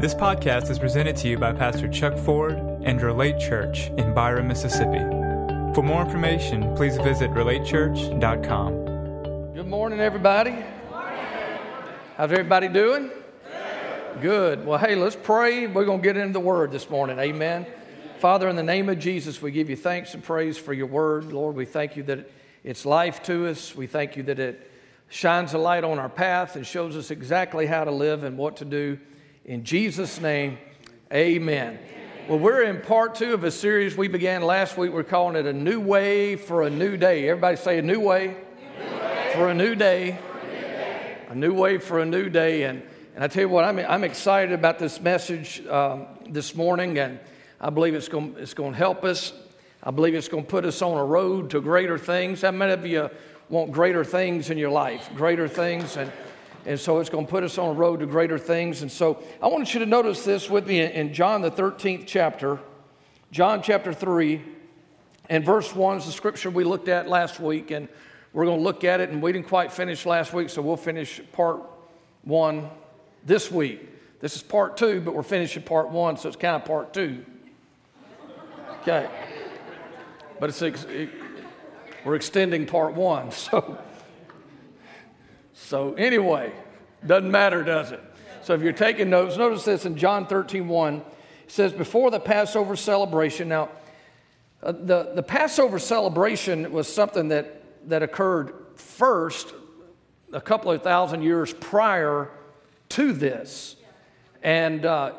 [0.00, 2.54] This podcast is presented to you by Pastor Chuck Ford
[2.84, 5.00] and Relate Church in Byram, Mississippi.
[5.74, 9.52] For more information, please visit relatechurch.com.
[9.52, 10.56] Good morning, everybody.
[12.16, 13.10] How's everybody doing?
[14.22, 14.64] Good.
[14.64, 15.66] Well, hey, let's pray.
[15.66, 17.18] We're going to get into the word this morning.
[17.18, 17.66] Amen.
[18.20, 21.30] Father, in the name of Jesus, we give you thanks and praise for your word.
[21.30, 22.26] Lord, we thank you that
[22.64, 23.76] it's life to us.
[23.76, 24.70] We thank you that it
[25.10, 28.56] shines a light on our path and shows us exactly how to live and what
[28.56, 28.98] to do.
[29.50, 30.58] In Jesus' name,
[31.12, 31.80] amen.
[32.28, 34.92] Well, we're in part two of a series we began last week.
[34.92, 37.28] We're calling it A New Way for a New Day.
[37.28, 38.36] Everybody say a new way,
[38.78, 39.32] new way.
[39.34, 40.20] for a new day.
[41.30, 42.62] A new way for a new day.
[42.62, 42.80] And,
[43.16, 47.18] and I tell you what, I'm, I'm excited about this message um, this morning, and
[47.60, 49.32] I believe it's going, it's to help us.
[49.82, 52.42] I believe it's going to put us on a road to greater things.
[52.42, 53.10] How many of you
[53.48, 55.10] want greater things in your life?
[55.16, 55.96] Greater things.
[55.96, 56.12] And
[56.66, 58.82] and so it's going to put us on a road to greater things.
[58.82, 62.58] And so I want you to notice this with me in John, the 13th chapter,
[63.32, 64.42] John chapter 3,
[65.28, 67.70] and verse 1 is the scripture we looked at last week.
[67.70, 67.88] And
[68.32, 70.76] we're going to look at it, and we didn't quite finish last week, so we'll
[70.76, 71.62] finish part
[72.22, 72.68] one
[73.24, 73.88] this week.
[74.20, 77.24] This is part two, but we're finishing part one, so it's kind of part two.
[78.82, 79.08] Okay.
[80.38, 81.10] But it's, it,
[82.04, 83.78] we're extending part one, so.
[85.62, 86.52] So, anyway,
[87.06, 88.00] doesn't matter, does it?
[88.42, 90.96] So, if you're taking notes, notice this in John 13 1.
[90.96, 91.04] It
[91.46, 93.68] says, Before the Passover celebration, now,
[94.62, 99.54] uh, the, the Passover celebration was something that, that occurred first
[100.32, 102.30] a couple of thousand years prior
[102.90, 103.76] to this.
[104.42, 105.12] And, uh,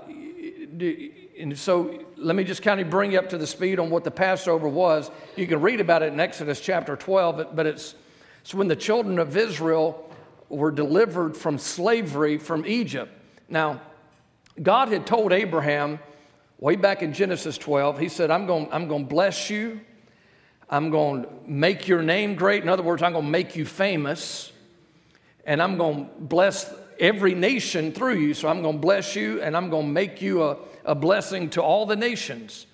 [1.40, 4.04] and so let me just kind of bring you up to the speed on what
[4.04, 5.12] the Passover was.
[5.38, 7.96] You can read about it in Exodus chapter 12, but it's,
[8.42, 10.11] it's when the children of Israel
[10.52, 13.12] were delivered from slavery from Egypt.
[13.50, 13.82] Now,
[14.62, 16.00] God had told Abraham
[16.60, 19.82] way back in Genesis 12, He said, I'm going I'm going to bless you.
[20.70, 22.64] I'm going to make your name great.
[22.64, 24.54] In other words, I'm going to make you famous.
[25.46, 28.34] And I'm going to bless every nation through you.
[28.34, 31.50] So I'm going to bless you and I'm going to make you a, a blessing
[31.52, 32.68] to all the nations.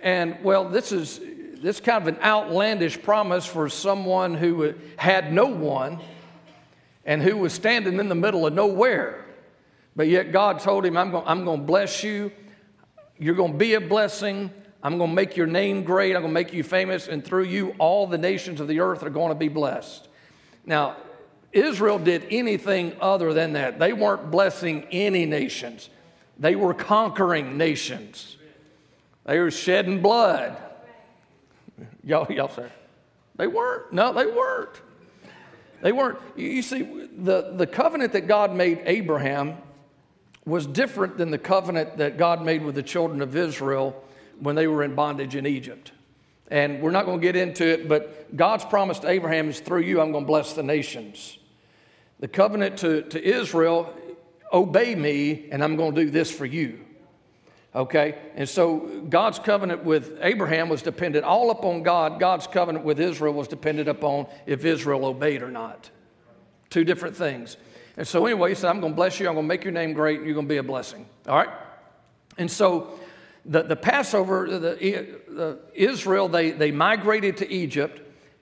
[0.00, 1.20] And well, this is
[1.62, 6.00] this kind of an outlandish promise for someone who had no one
[7.04, 9.24] and who was standing in the middle of nowhere.
[9.94, 12.32] But yet God told him, I'm going, I'm going to bless you.
[13.18, 14.50] You're going to be a blessing.
[14.82, 16.16] I'm going to make your name great.
[16.16, 17.08] I'm going to make you famous.
[17.08, 20.08] And through you, all the nations of the earth are going to be blessed.
[20.64, 20.96] Now,
[21.52, 23.78] Israel did anything other than that.
[23.78, 25.90] They weren't blessing any nations,
[26.38, 28.36] they were conquering nations.
[29.24, 30.56] They were shedding blood.
[32.02, 32.66] Y'all, y'all say,
[33.36, 33.92] they weren't.
[33.92, 34.80] No, they weren't.
[35.82, 39.58] They weren't, you see, the, the covenant that God made Abraham
[40.46, 44.02] was different than the covenant that God made with the children of Israel
[44.40, 45.92] when they were in bondage in Egypt.
[46.48, 49.82] And we're not going to get into it, but God's promise to Abraham is through
[49.82, 51.38] you, I'm going to bless the nations.
[52.20, 53.92] The covenant to, to Israel,
[54.52, 56.80] obey me, and I'm going to do this for you.
[57.74, 58.18] Okay?
[58.34, 62.20] And so God's covenant with Abraham was dependent all upon God.
[62.20, 65.90] God's covenant with Israel was dependent upon if Israel obeyed or not.
[66.70, 67.56] Two different things.
[67.96, 69.28] And so, anyway, he said, I'm going to bless you.
[69.28, 71.06] I'm going to make your name great, and you're going to be a blessing.
[71.28, 71.50] All right?
[72.38, 72.98] And so,
[73.44, 74.58] the, the Passover, the,
[75.28, 78.00] the Israel, they, they migrated to Egypt.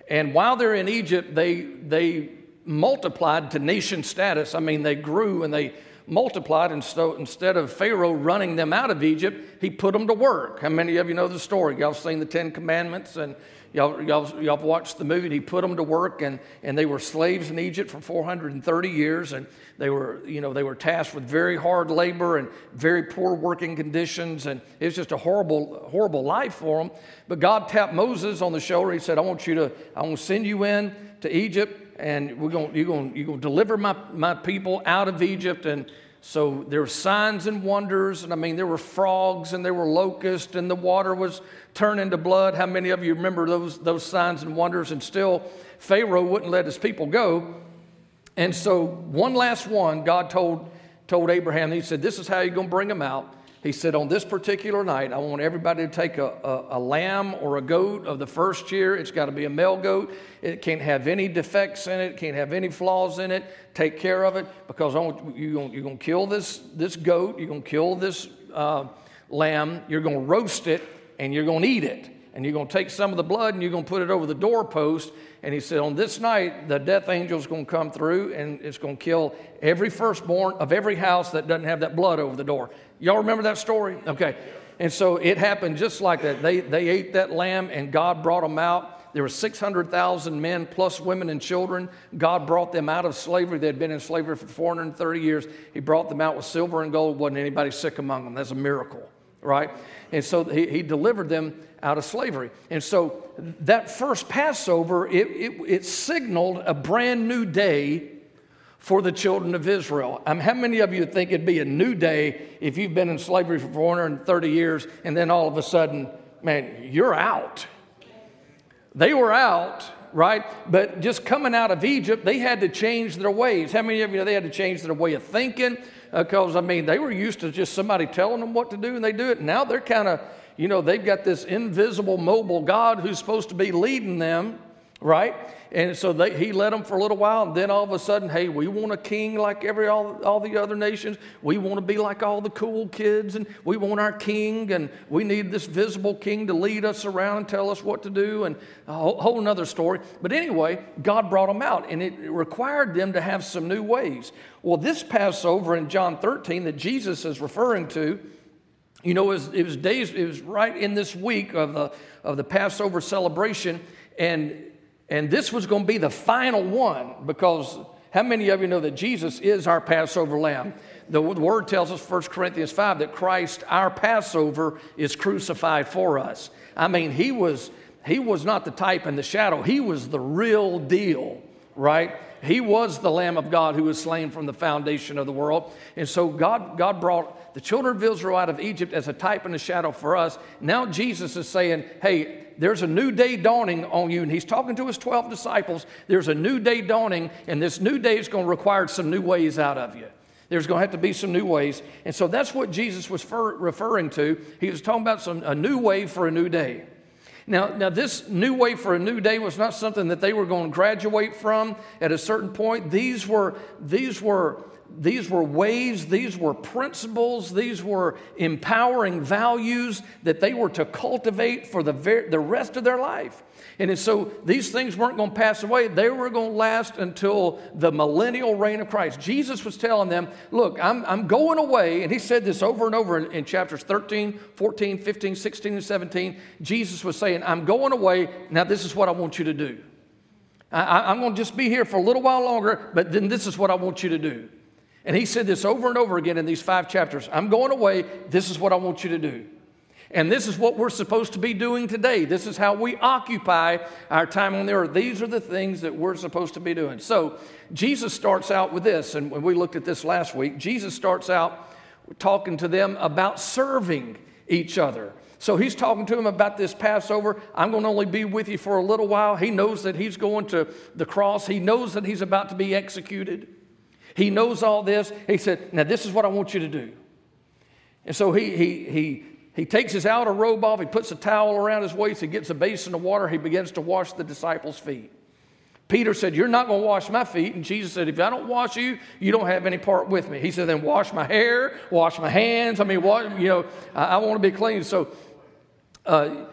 [0.08, 2.30] And while they're in Egypt, they, they
[2.64, 4.54] multiplied to nation status.
[4.54, 5.72] I mean, they grew and they
[6.10, 6.72] multiplied.
[6.72, 10.60] And so instead of Pharaoh running them out of Egypt, he put them to work.
[10.60, 11.78] How many of you know the story?
[11.78, 13.36] Y'all seen the Ten Commandments and
[13.72, 15.26] y'all, y'all, y'all watched the movie.
[15.26, 18.88] And he put them to work, and, and they were slaves in Egypt for 430
[18.88, 19.32] years.
[19.32, 19.46] And
[19.78, 23.76] they were, you know, they were tasked with very hard labor and very poor working
[23.76, 24.46] conditions.
[24.46, 26.90] And it was just a horrible, horrible life for them.
[27.28, 28.92] But God tapped Moses on the shoulder.
[28.92, 32.38] He said, I want you to, I want to send you in to Egypt and
[32.40, 35.66] we're going, you're going, you're going to deliver my, my people out of Egypt.
[35.66, 35.90] And
[36.20, 38.24] so there were signs and wonders.
[38.24, 41.40] And I mean, there were frogs and there were locusts and the water was
[41.74, 42.54] turned into blood.
[42.54, 44.92] How many of you remember those, those signs and wonders?
[44.92, 45.42] And still,
[45.78, 47.54] Pharaoh wouldn't let his people go.
[48.36, 50.70] And so, one last one, God told,
[51.06, 53.34] told Abraham, He said, This is how you're going to bring them out.
[53.62, 57.34] He said, On this particular night, I want everybody to take a, a, a, lamb
[57.42, 58.96] or a goat of the first year.
[58.96, 60.14] It's got to be a male goat.
[60.40, 63.44] It can't have any defects in it, can't have any flaws in it.
[63.74, 65.52] Take care of it because want, you're
[65.82, 68.86] going to kill this, this goat, you're going to kill this uh,
[69.28, 70.82] lamb, you're going to roast it,
[71.18, 72.08] and you're going to eat it.
[72.32, 74.10] and you're going to take some of the blood and you're going to put it
[74.10, 75.12] over the doorpost.
[75.42, 78.60] And he said, On this night, the death angel is going to come through and
[78.60, 82.36] it's going to kill every firstborn of every house that doesn't have that blood over
[82.36, 82.70] the door.
[82.98, 83.98] Y'all remember that story?
[84.06, 84.36] Okay.
[84.78, 86.42] And so it happened just like that.
[86.42, 89.12] They, they ate that lamb and God brought them out.
[89.12, 91.88] There were 600,000 men plus women and children.
[92.16, 93.58] God brought them out of slavery.
[93.58, 95.46] They had been in slavery for 430 years.
[95.74, 97.18] He brought them out with silver and gold.
[97.18, 98.34] Wasn't anybody sick among them.
[98.34, 99.08] That's a miracle,
[99.42, 99.70] right?
[100.12, 102.50] And so he, he delivered them out of slavery.
[102.68, 103.24] And so
[103.60, 108.10] that first Passover, it, it, it signaled a brand new day
[108.78, 110.22] for the children of Israel.
[110.26, 113.18] Um, how many of you think it'd be a new day if you've been in
[113.18, 116.08] slavery for 430 years and then all of a sudden,
[116.42, 117.66] man, you're out?
[118.94, 120.44] They were out, right?
[120.70, 123.70] But just coming out of Egypt, they had to change their ways.
[123.70, 125.76] How many of you know they had to change their way of thinking?
[126.12, 128.96] Because, uh, I mean, they were used to just somebody telling them what to do
[128.96, 129.40] and they do it.
[129.40, 130.20] Now they're kind of,
[130.56, 134.58] you know, they've got this invisible, mobile God who's supposed to be leading them,
[135.00, 135.34] right?
[135.72, 137.98] And so they, he led them for a little while, and then all of a
[137.98, 141.16] sudden, hey, we want a king like every all, all the other nations.
[141.42, 144.90] We want to be like all the cool kids, and we want our king, and
[145.08, 148.44] we need this visible king to lead us around and tell us what to do,
[148.44, 148.56] and
[148.88, 150.00] a whole, whole other story.
[150.20, 154.32] But anyway, God brought them out, and it required them to have some new ways.
[154.62, 158.18] Well, this Passover in John 13 that Jesus is referring to,
[159.02, 161.92] you know, it was, it was days, it was right in this week of the,
[162.22, 163.80] of the Passover celebration,
[164.18, 164.69] and
[165.10, 167.76] and this was going to be the final one because
[168.12, 170.72] how many of you know that Jesus is our Passover lamb?
[171.08, 176.50] The word tells us, 1 Corinthians 5, that Christ, our Passover, is crucified for us.
[176.76, 177.70] I mean, he was,
[178.06, 181.42] he was not the type and the shadow, he was the real deal,
[181.74, 182.16] right?
[182.42, 185.72] He was the Lamb of God who was slain from the foundation of the world.
[185.96, 189.44] And so God, God brought the children of Israel out of Egypt as a type
[189.44, 190.38] and a shadow for us.
[190.60, 194.22] Now Jesus is saying, hey, there's a new day dawning on you.
[194.22, 195.86] And he's talking to his 12 disciples.
[196.08, 199.20] There's a new day dawning, and this new day is going to require some new
[199.22, 200.06] ways out of you.
[200.50, 201.80] There's going to have to be some new ways.
[202.04, 204.38] And so that's what Jesus was referring to.
[204.60, 206.84] He was talking about some, a new way for a new day.
[207.50, 210.46] Now, now, this new way for a new day was not something that they were
[210.46, 212.92] going to graduate from at a certain point.
[212.92, 214.62] These were, these were
[214.98, 221.66] these were ways, these were principles, these were empowering values that they were to cultivate
[221.66, 223.42] for the, ver- the rest of their life.
[223.80, 227.58] And so these things weren't going to pass away, they were going to last until
[227.74, 229.18] the millennial reign of Christ.
[229.18, 232.02] Jesus was telling them, Look, I'm, I'm going away.
[232.02, 235.82] And he said this over and over in, in chapters 13, 14, 15, 16, and
[235.82, 236.40] 17.
[236.60, 238.28] Jesus was saying, I'm going away.
[238.50, 239.78] Now, this is what I want you to do.
[240.70, 243.46] I, I'm going to just be here for a little while longer, but then this
[243.46, 244.50] is what I want you to do.
[245.06, 248.02] And he said this over and over again in these five chapters I'm going away.
[248.28, 249.46] This is what I want you to do.
[250.12, 252.24] And this is what we're supposed to be doing today.
[252.24, 253.78] This is how we occupy
[254.10, 254.92] our time on the earth.
[254.92, 256.98] These are the things that we're supposed to be doing.
[256.98, 257.38] So
[257.72, 261.30] Jesus starts out with this, and when we looked at this last week, Jesus starts
[261.30, 261.70] out
[262.18, 265.12] talking to them about serving each other.
[265.38, 267.40] So he's talking to them about this Passover.
[267.54, 269.36] I'm going to only be with you for a little while.
[269.36, 272.74] He knows that he's going to the cross, he knows that he's about to be
[272.74, 273.48] executed.
[274.16, 275.12] He knows all this.
[275.28, 276.92] He said, Now, this is what I want you to do.
[278.04, 279.24] And so he, he, he,
[279.54, 282.50] he takes his outer robe off, he puts a towel around his waist, he gets
[282.50, 285.12] a basin of water, he begins to wash the disciples' feet.
[285.90, 287.54] Peter said, You're not going to wash my feet.
[287.56, 290.38] And Jesus said, If I don't wash you, you don't have any part with me.
[290.38, 292.78] He said, Then wash my hair, wash my hands.
[292.78, 294.84] I mean, what, you know, I, I want to be clean.
[294.84, 295.08] So,
[296.06, 296.44] uh,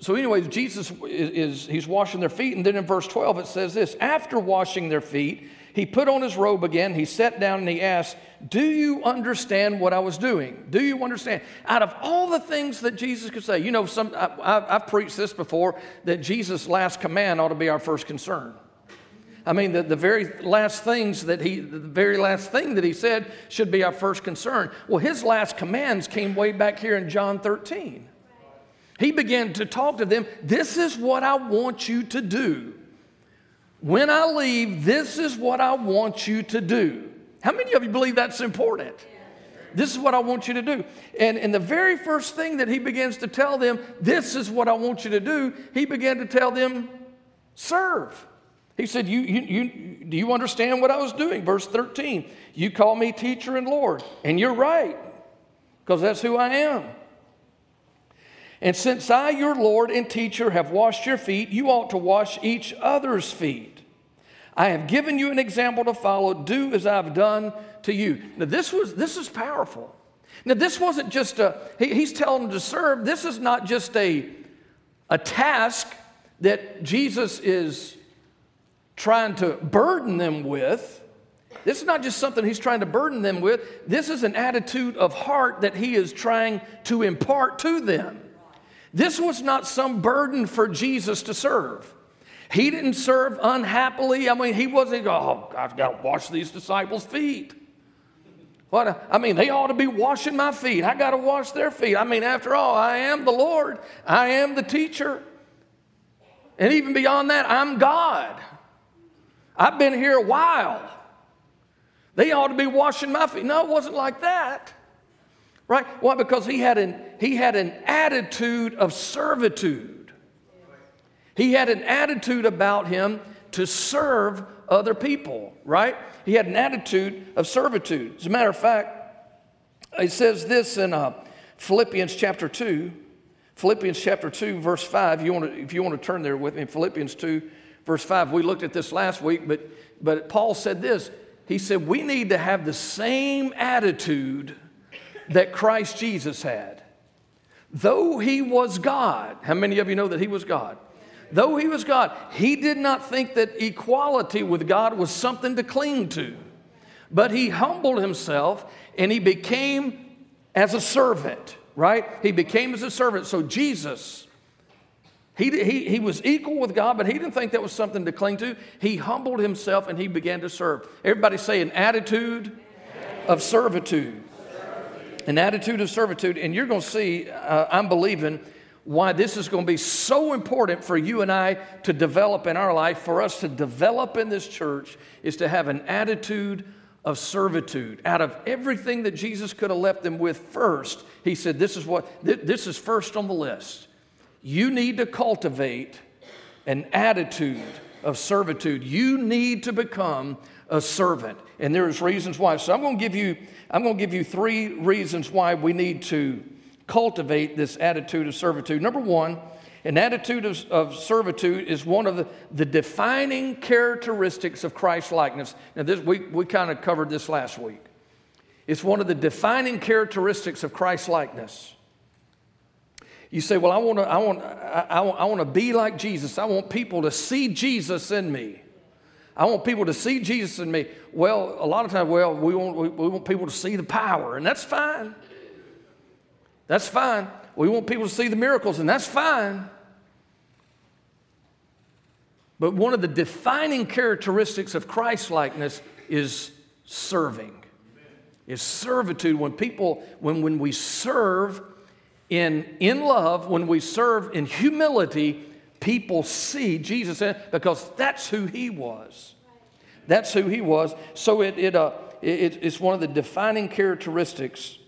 [0.00, 2.56] so anyways, Jesus is, is, he's washing their feet.
[2.56, 6.22] And then in verse 12, it says this After washing their feet, he put on
[6.22, 8.16] his robe again, he sat down and he asked,
[8.48, 10.66] Do you understand what I was doing?
[10.70, 11.42] Do you understand?
[11.66, 15.18] Out of all the things that Jesus could say, you know, some, I, have preached
[15.18, 18.54] this before that Jesus' last command ought to be our first concern.
[19.44, 22.92] I mean, the, the very last things that he, the very last thing that he
[22.94, 24.70] said should be our first concern.
[24.88, 28.09] Well, his last commands came way back here in John 13.
[29.00, 30.26] He began to talk to them.
[30.42, 32.74] This is what I want you to do.
[33.80, 37.08] When I leave, this is what I want you to do.
[37.42, 38.94] How many of you believe that's important?
[39.72, 40.84] This is what I want you to do.
[41.18, 44.68] And, and the very first thing that he begins to tell them, this is what
[44.68, 46.90] I want you to do, he began to tell them,
[47.54, 48.26] serve.
[48.76, 51.42] He said, you, you, you, Do you understand what I was doing?
[51.42, 54.04] Verse 13, you call me teacher and Lord.
[54.24, 54.98] And you're right,
[55.84, 56.84] because that's who I am.
[58.60, 62.38] And since I, your Lord and teacher, have washed your feet, you ought to wash
[62.42, 63.80] each other's feet.
[64.54, 66.34] I have given you an example to follow.
[66.34, 67.52] Do as I've done
[67.82, 68.20] to you.
[68.36, 69.96] Now, this, was, this is powerful.
[70.44, 73.04] Now, this wasn't just a, he, he's telling them to serve.
[73.04, 74.28] This is not just a
[75.10, 75.92] a task
[76.40, 77.96] that Jesus is
[78.96, 81.02] trying to burden them with.
[81.64, 83.60] This is not just something he's trying to burden them with.
[83.86, 88.20] This is an attitude of heart that he is trying to impart to them.
[88.92, 91.92] This was not some burden for Jesus to serve.
[92.50, 94.28] He didn't serve unhappily.
[94.28, 97.54] I mean, he wasn't, oh, I've got to wash these disciples' feet.
[98.70, 99.06] What?
[99.10, 100.84] I mean, they ought to be washing my feet.
[100.84, 101.96] I got to wash their feet.
[101.96, 105.22] I mean, after all, I am the Lord, I am the teacher.
[106.58, 108.38] And even beyond that, I'm God.
[109.56, 110.82] I've been here a while.
[112.16, 113.44] They ought to be washing my feet.
[113.44, 114.72] No, it wasn't like that.
[115.70, 115.86] Right?
[116.02, 116.16] Why?
[116.16, 120.12] Because he had an, he had an attitude of servitude.
[121.36, 123.20] He had an attitude about him
[123.52, 125.94] to serve other people, right?
[126.24, 128.16] He had an attitude of servitude.
[128.16, 129.36] As a matter of fact,
[129.96, 131.14] it says this in uh,
[131.56, 132.90] Philippians chapter 2.
[133.54, 135.24] Philippians chapter 2, verse 5.
[135.24, 137.48] You want to, if you want to turn there with me, Philippians 2,
[137.86, 138.32] verse 5.
[138.32, 139.70] We looked at this last week, but,
[140.02, 141.12] but Paul said this.
[141.46, 144.56] He said, We need to have the same attitude
[145.30, 146.82] that Christ Jesus had.
[147.72, 150.76] Though he was God, how many of you know that he was God?
[151.32, 155.62] Though he was God, he did not think that equality with God was something to
[155.62, 156.36] cling to,
[157.10, 158.66] but he humbled himself
[158.98, 160.16] and he became
[160.56, 162.06] as a servant, right?
[162.22, 163.26] He became as a servant.
[163.26, 164.26] So Jesus,
[165.38, 168.10] he, he, he was equal with God, but he didn't think that was something to
[168.10, 168.56] cling to.
[168.80, 170.88] He humbled himself and he began to serve.
[171.04, 172.58] Everybody say an attitude
[173.28, 174.24] of servitude
[175.30, 176.36] an attitude of servitude.
[176.36, 178.40] And you're going to see, uh, I'm believing,
[178.84, 182.56] why this is going to be so important for you and I to develop in
[182.56, 186.64] our life, for us to develop in this church, is to have an attitude
[187.04, 188.02] of servitude.
[188.04, 191.86] Out of everything that Jesus could have left them with first, he said, This is
[191.86, 193.86] what, th- this is first on the list.
[194.42, 196.00] You need to cultivate
[196.66, 197.62] an attitude
[198.02, 198.82] of servitude.
[198.82, 201.38] You need to become a servant.
[201.60, 202.56] And there's reasons why.
[202.56, 203.36] So I'm going to give you
[203.70, 206.42] I'm going to give you three reasons why we need to
[206.88, 208.82] cultivate this attitude of servitude.
[208.82, 209.38] Number one,
[209.84, 215.54] an attitude of, of servitude is one of the, the defining characteristics of Christ likeness.
[215.76, 217.80] Now, this, we, we kind of covered this last week.
[218.66, 221.74] It's one of the defining characteristics of Christ likeness.
[223.30, 225.96] You say, Well, I want to I want, I, I, I want to be like
[225.96, 226.38] Jesus.
[226.38, 228.62] I want people to see Jesus in me.
[229.40, 230.86] I want people to see Jesus in me.
[231.14, 233.82] Well, a lot of times, well, we want, we, we want people to see the
[233.82, 235.14] power, and that's fine.
[236.66, 237.26] That's fine.
[237.56, 239.70] We want people to see the miracles, and that's fine.
[242.58, 245.80] But one of the defining characteristics of Christ likeness
[246.10, 246.50] is
[246.84, 247.64] serving,
[248.46, 249.36] is servitude.
[249.36, 251.62] When people, when, when we serve
[252.28, 255.46] in, in love, when we serve in humility,
[255.80, 259.34] people see Jesus because that's who he was.
[260.06, 260.94] That's who he was.
[261.14, 264.78] So it, it, uh, it, it's one of the defining characteristics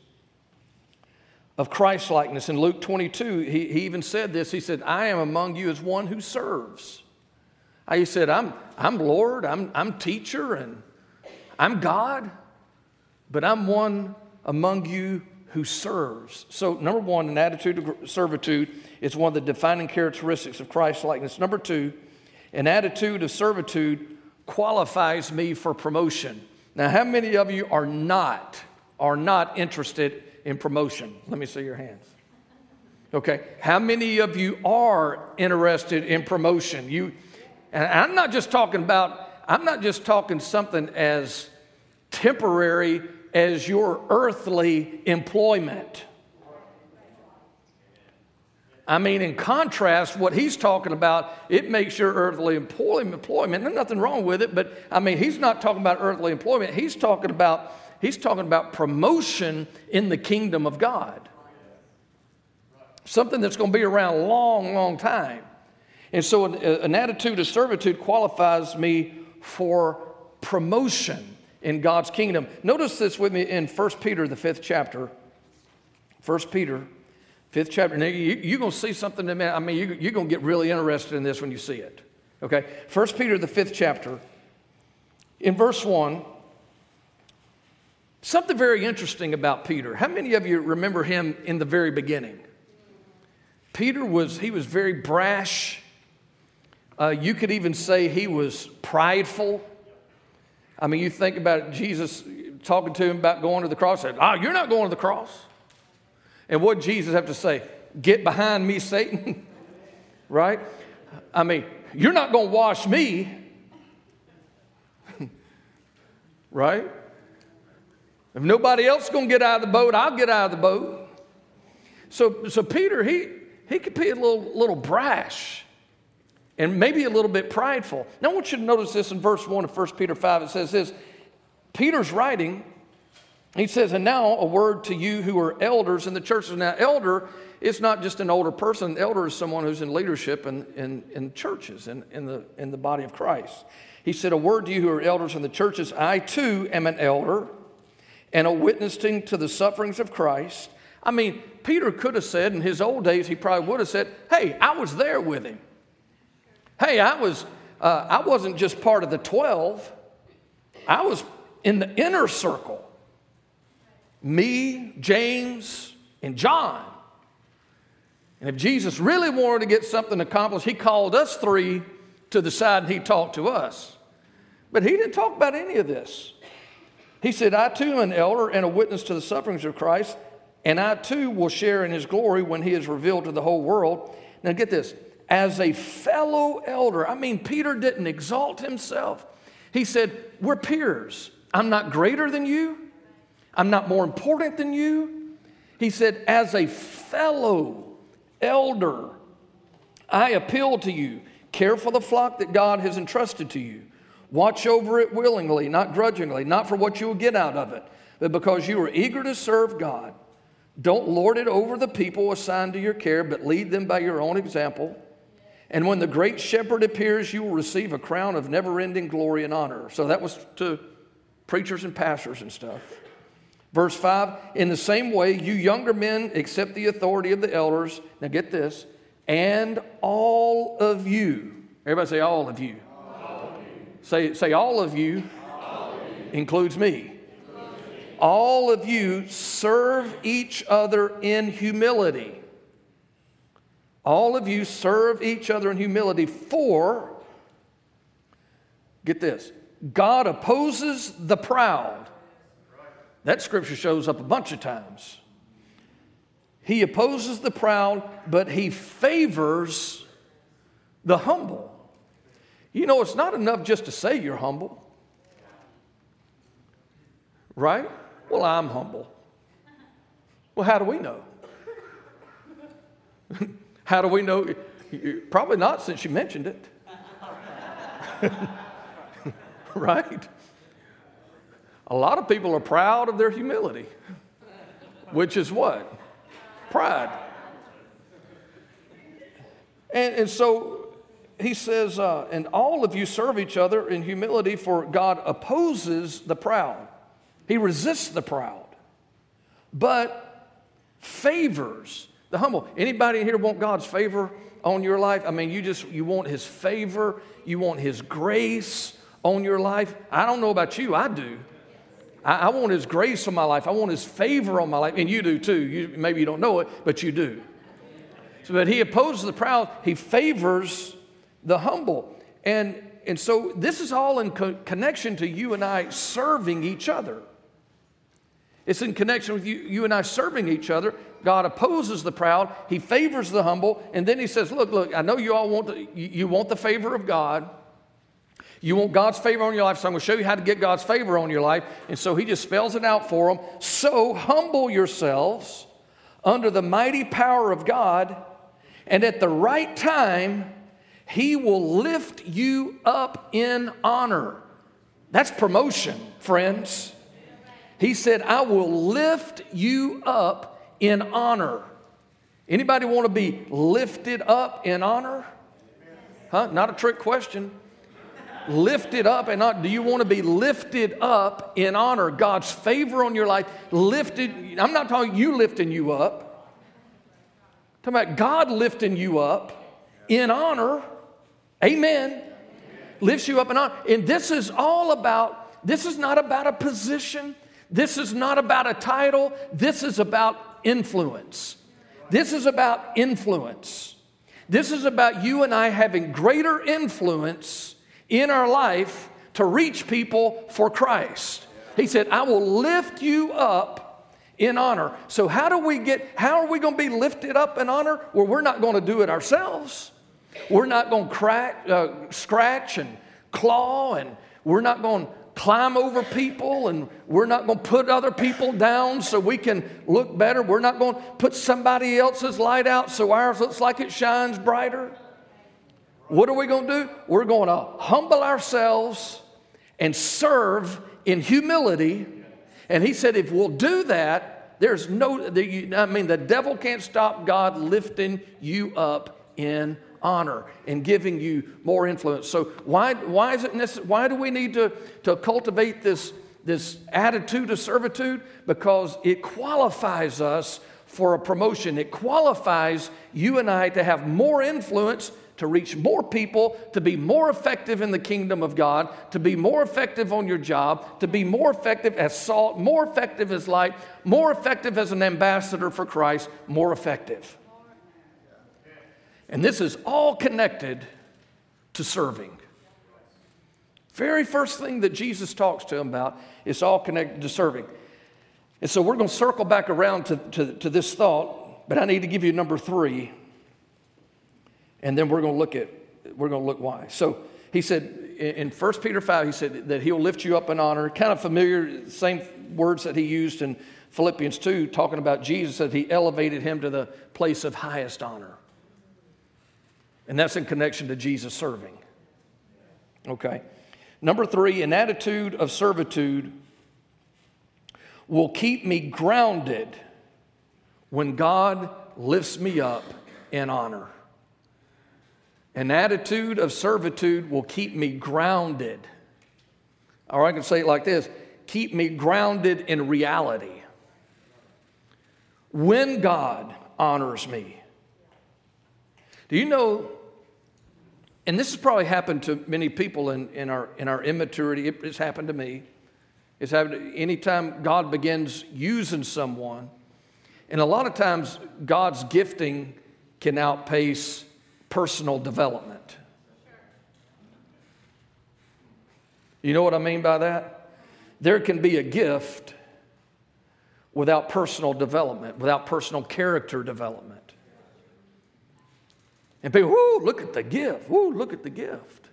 [1.58, 2.48] of Christ likeness.
[2.48, 4.50] In Luke 22, he, he even said this.
[4.50, 7.02] He said, I am among you as one who serves.
[7.92, 10.82] He said, I'm, I'm Lord, I'm, I'm teacher, and
[11.58, 12.30] I'm God,
[13.30, 15.22] but I'm one among you
[15.52, 16.46] who serves.
[16.48, 21.04] So, number one, an attitude of servitude is one of the defining characteristics of Christ
[21.04, 21.38] likeness.
[21.38, 21.92] Number two,
[22.52, 24.16] an attitude of servitude
[24.46, 26.40] qualifies me for promotion.
[26.74, 28.60] Now, how many of you are not
[28.98, 31.14] are not interested in promotion?
[31.28, 32.06] Let me see your hands.
[33.12, 36.90] Okay, how many of you are interested in promotion?
[36.90, 37.12] You,
[37.72, 39.28] and I'm not just talking about.
[39.46, 41.50] I'm not just talking something as
[42.10, 43.02] temporary
[43.34, 46.04] as your earthly employment.
[48.86, 53.62] I mean, in contrast, what he's talking about, it makes your earthly employment.
[53.62, 56.74] There's nothing wrong with it, but I mean, he's not talking about earthly employment.
[56.74, 61.28] He's talking about he's talking about promotion in the kingdom of God.
[63.04, 65.44] Something that's going to be around a long, long time.
[66.12, 71.31] And so, an, an attitude of servitude qualifies me for promotion
[71.62, 72.46] in God's kingdom.
[72.62, 75.10] Notice this with me in 1 Peter, the fifth chapter.
[76.24, 76.82] 1 Peter,
[77.50, 77.96] fifth chapter.
[77.96, 80.42] Now, you, are going to see something that, I mean, you, you're going to get
[80.42, 82.00] really interested in this when you see it.
[82.42, 82.64] Okay?
[82.92, 84.20] 1 Peter, the fifth chapter.
[85.40, 86.22] In verse 1,
[88.22, 89.96] something very interesting about Peter.
[89.96, 92.38] How many of you remember him in the very beginning?
[93.72, 95.80] Peter was, he was very brash.
[97.00, 99.62] Uh, you could even say he was prideful.
[100.78, 102.24] I mean, you think about Jesus
[102.64, 104.96] talking to him about going to the cross, said, Ah, you're not going to the
[104.96, 105.46] cross.
[106.48, 107.62] And what Jesus have to say?
[108.00, 109.46] Get behind me, Satan.
[110.28, 110.60] right?
[111.32, 111.64] I mean,
[111.94, 113.38] you're not going to wash me,
[116.50, 116.90] right?
[118.34, 120.50] If nobody else is going to get out of the boat, I'll get out of
[120.52, 121.08] the boat.
[122.08, 123.28] So, so Peter, he,
[123.68, 125.64] he could be a little, little brash
[126.58, 128.06] and maybe a little bit prideful.
[128.20, 130.42] Now, I want you to notice this in verse 1 of 1 Peter 5.
[130.42, 130.92] It says this
[131.72, 132.64] Peter's writing,
[133.56, 136.56] he says, And now a word to you who are elders in the churches.
[136.56, 137.28] Now, elder
[137.60, 141.32] is not just an older person, elder is someone who's in leadership in, in, in
[141.32, 143.64] churches, in, in, the, in the body of Christ.
[144.04, 145.92] He said, A word to you who are elders in the churches.
[145.92, 147.48] I too am an elder
[148.32, 150.70] and a witnessing to the sufferings of Christ.
[151.02, 154.08] I mean, Peter could have said in his old days, he probably would have said,
[154.30, 155.58] Hey, I was there with him.
[156.78, 157.44] Hey, I was,
[157.80, 159.92] uh, I wasn't just part of the 12,
[160.86, 161.22] I was
[161.64, 162.88] in the inner circle.
[164.22, 166.84] Me, James, and John.
[168.40, 171.82] And if Jesus really wanted to get something accomplished, he called us three
[172.30, 173.96] to the side and he talked to us.
[174.72, 176.32] But he didn't talk about any of this.
[177.20, 180.16] He said, I too am an elder and a witness to the sufferings of Christ,
[180.64, 183.62] and I too will share in his glory when he is revealed to the whole
[183.62, 184.16] world.
[184.42, 184.94] Now get this
[185.32, 187.08] as a fellow elder.
[187.08, 189.24] I mean, Peter didn't exalt himself.
[189.72, 190.12] He said,
[190.42, 191.30] We're peers.
[191.54, 192.76] I'm not greater than you,
[193.54, 195.38] I'm not more important than you.
[195.78, 197.96] He said, As a fellow
[198.42, 199.08] elder,
[200.08, 201.22] I appeal to you.
[201.50, 203.82] Care for the flock that God has entrusted to you.
[204.30, 207.84] Watch over it willingly, not grudgingly, not for what you will get out of it,
[208.18, 210.14] but because you are eager to serve God.
[210.80, 214.20] Don't lord it over the people assigned to your care, but lead them by your
[214.20, 215.01] own example.
[215.72, 219.42] And when the great shepherd appears, you will receive a crown of never ending glory
[219.42, 219.88] and honor.
[219.88, 220.78] So that was to
[221.46, 222.80] preachers and pastors and stuff.
[223.72, 228.02] Verse 5 In the same way, you younger men accept the authority of the elders.
[228.20, 228.84] Now get this,
[229.26, 231.54] and all of you.
[231.86, 232.76] Everybody say, all of you.
[234.02, 236.38] Say, say, all of you, all of you.
[236.38, 237.12] includes me.
[238.18, 242.41] All of you serve each other in humility
[244.04, 247.14] all of you serve each other in humility, for,
[249.04, 249.52] get this,
[249.92, 252.08] God opposes the proud.
[253.24, 255.18] That scripture shows up a bunch of times.
[256.62, 260.04] He opposes the proud, but he favors
[261.04, 261.68] the humble.
[262.72, 264.82] You know, it's not enough just to say you're humble,
[267.54, 267.90] right?
[268.30, 269.12] Well, I'm humble.
[270.54, 271.22] Well, how do we know?
[273.84, 274.54] How do we know?
[275.30, 276.64] Probably not since you mentioned it.
[279.74, 280.28] right?
[281.86, 283.86] A lot of people are proud of their humility,
[285.10, 285.92] which is what?
[286.70, 287.10] Pride.
[289.92, 290.94] And, and so
[291.38, 296.20] he says, uh, and all of you serve each other in humility, for God opposes
[296.20, 296.88] the proud.
[297.46, 298.66] He resists the proud,
[299.72, 300.48] but
[301.00, 302.66] favors the humble.
[302.76, 304.30] Anybody here want God's favor
[304.64, 305.22] on your life?
[305.26, 309.94] I mean, you just you want his favor, you want his grace on your life.
[310.10, 311.38] I don't know about you, I do.
[312.24, 313.68] I, I want his grace on my life.
[313.68, 314.94] I want his favor on my life.
[314.96, 315.60] And you do too.
[315.60, 317.42] You, maybe you don't know it, but you do.
[318.44, 320.96] So, but he opposes the proud, he favors
[321.44, 322.16] the humble.
[322.44, 326.88] And, and so this is all in co- connection to you and I serving each
[326.88, 327.22] other.
[328.64, 330.94] It's in connection with you, you and I serving each other.
[331.24, 335.02] God opposes the proud, He favors the humble, and then He says, Look, look, I
[335.02, 337.48] know you all want the, you, want the favor of God.
[338.60, 340.42] You want God's favor on your life, so I'm going to show you how to
[340.42, 341.64] get God's favor on your life.
[341.88, 343.44] And so He just spells it out for them.
[343.58, 345.66] So humble yourselves
[346.22, 348.16] under the mighty power of God,
[348.86, 350.52] and at the right time,
[351.06, 354.36] He will lift you up in honor.
[355.10, 356.92] That's promotion, friends.
[357.82, 361.64] He said, I will lift you up in honor.
[362.48, 365.26] Anybody want to be lifted up in honor?
[366.30, 366.46] Huh?
[366.52, 367.50] Not a trick question.
[368.48, 372.12] lifted up and not, do you want to be lifted up in honor?
[372.12, 374.30] God's favor on your life, lifted.
[374.60, 376.54] I'm not talking you lifting you up.
[377.84, 380.82] I'm talking about God lifting you up in honor.
[381.64, 382.22] Amen.
[383.00, 383.74] Lifts you up in honor.
[383.88, 387.34] And this is all about, this is not about a position.
[387.72, 391.56] This is not about a title, this is about influence.
[392.10, 393.96] This is about influence.
[394.48, 397.74] This is about you and I having greater influence
[398.10, 401.46] in our life to reach people for Christ.
[401.74, 404.94] He said, I will lift you up in honor.
[405.08, 408.00] So, how do we get, how are we going to be lifted up in honor?
[408.12, 409.90] Well, we're not going to do it ourselves.
[410.50, 412.98] We're not going to crack, uh, scratch and
[413.30, 417.88] claw, and we're not going to climb over people, and we're not going to put
[417.88, 420.42] other people down so we can look better.
[420.42, 424.38] We're not going to put somebody else's light out so ours looks like it shines
[424.38, 424.96] brighter.
[426.08, 426.90] What are we going to do?
[427.08, 429.22] We're going to humble ourselves
[429.78, 432.06] and serve in humility.
[432.68, 437.26] And he said, if we'll do that, there's no, I mean, the devil can't stop
[437.26, 442.28] God lifting you up in honor and giving you more influence.
[442.28, 443.86] So why, why is it necessary?
[443.86, 444.72] Why do we need to,
[445.04, 446.12] to cultivate this,
[446.44, 448.22] this attitude of servitude?
[448.46, 451.78] Because it qualifies us for a promotion.
[451.78, 455.12] It qualifies you and I to have more influence
[455.42, 459.34] to reach more people, to be more effective in the kingdom of God, to be
[459.34, 463.74] more effective on your job, to be more effective as salt, more effective as light,
[464.04, 467.36] more effective as an ambassador for Christ, more effective.
[469.32, 470.86] And this is all connected
[471.72, 472.36] to serving.
[473.94, 477.64] Very first thing that Jesus talks to him about is all connected to serving.
[478.60, 481.86] And so we're going to circle back around to, to, to this thought, but I
[481.86, 483.10] need to give you number three.
[484.82, 485.68] And then we're going to look at
[486.16, 486.86] we're going to look why.
[486.88, 487.82] So he said
[488.18, 490.90] in 1 Peter 5, he said that he'll lift you up in honor.
[490.90, 492.20] Kind of familiar, same
[492.54, 493.56] words that he used in
[493.90, 498.36] Philippians 2, talking about Jesus, that he elevated him to the place of highest honor.
[500.08, 501.78] And that's in connection to Jesus serving.
[503.06, 503.42] Okay.
[504.00, 506.32] Number three, an attitude of servitude
[508.08, 509.68] will keep me grounded
[510.90, 512.84] when God lifts me up
[513.30, 513.86] in honor.
[515.54, 518.80] An attitude of servitude will keep me grounded.
[520.10, 521.08] Or I can say it like this
[521.46, 523.62] keep me grounded in reality.
[525.50, 527.61] When God honors me,
[529.32, 529.88] do you know?
[531.26, 534.68] And this has probably happened to many people in, in, our, in our immaturity.
[534.68, 535.62] It, it's happened to me.
[536.38, 539.70] It's happened anytime God begins using someone.
[540.50, 542.74] And a lot of times, God's gifting
[543.20, 544.22] can outpace
[544.68, 545.96] personal development.
[549.40, 550.72] You know what I mean by that?
[551.22, 552.52] There can be a gift
[553.94, 557.21] without personal development, without personal character development.
[559.42, 560.88] And people, whoo, look at the gift.
[560.88, 562.08] Whoo, look at the gift.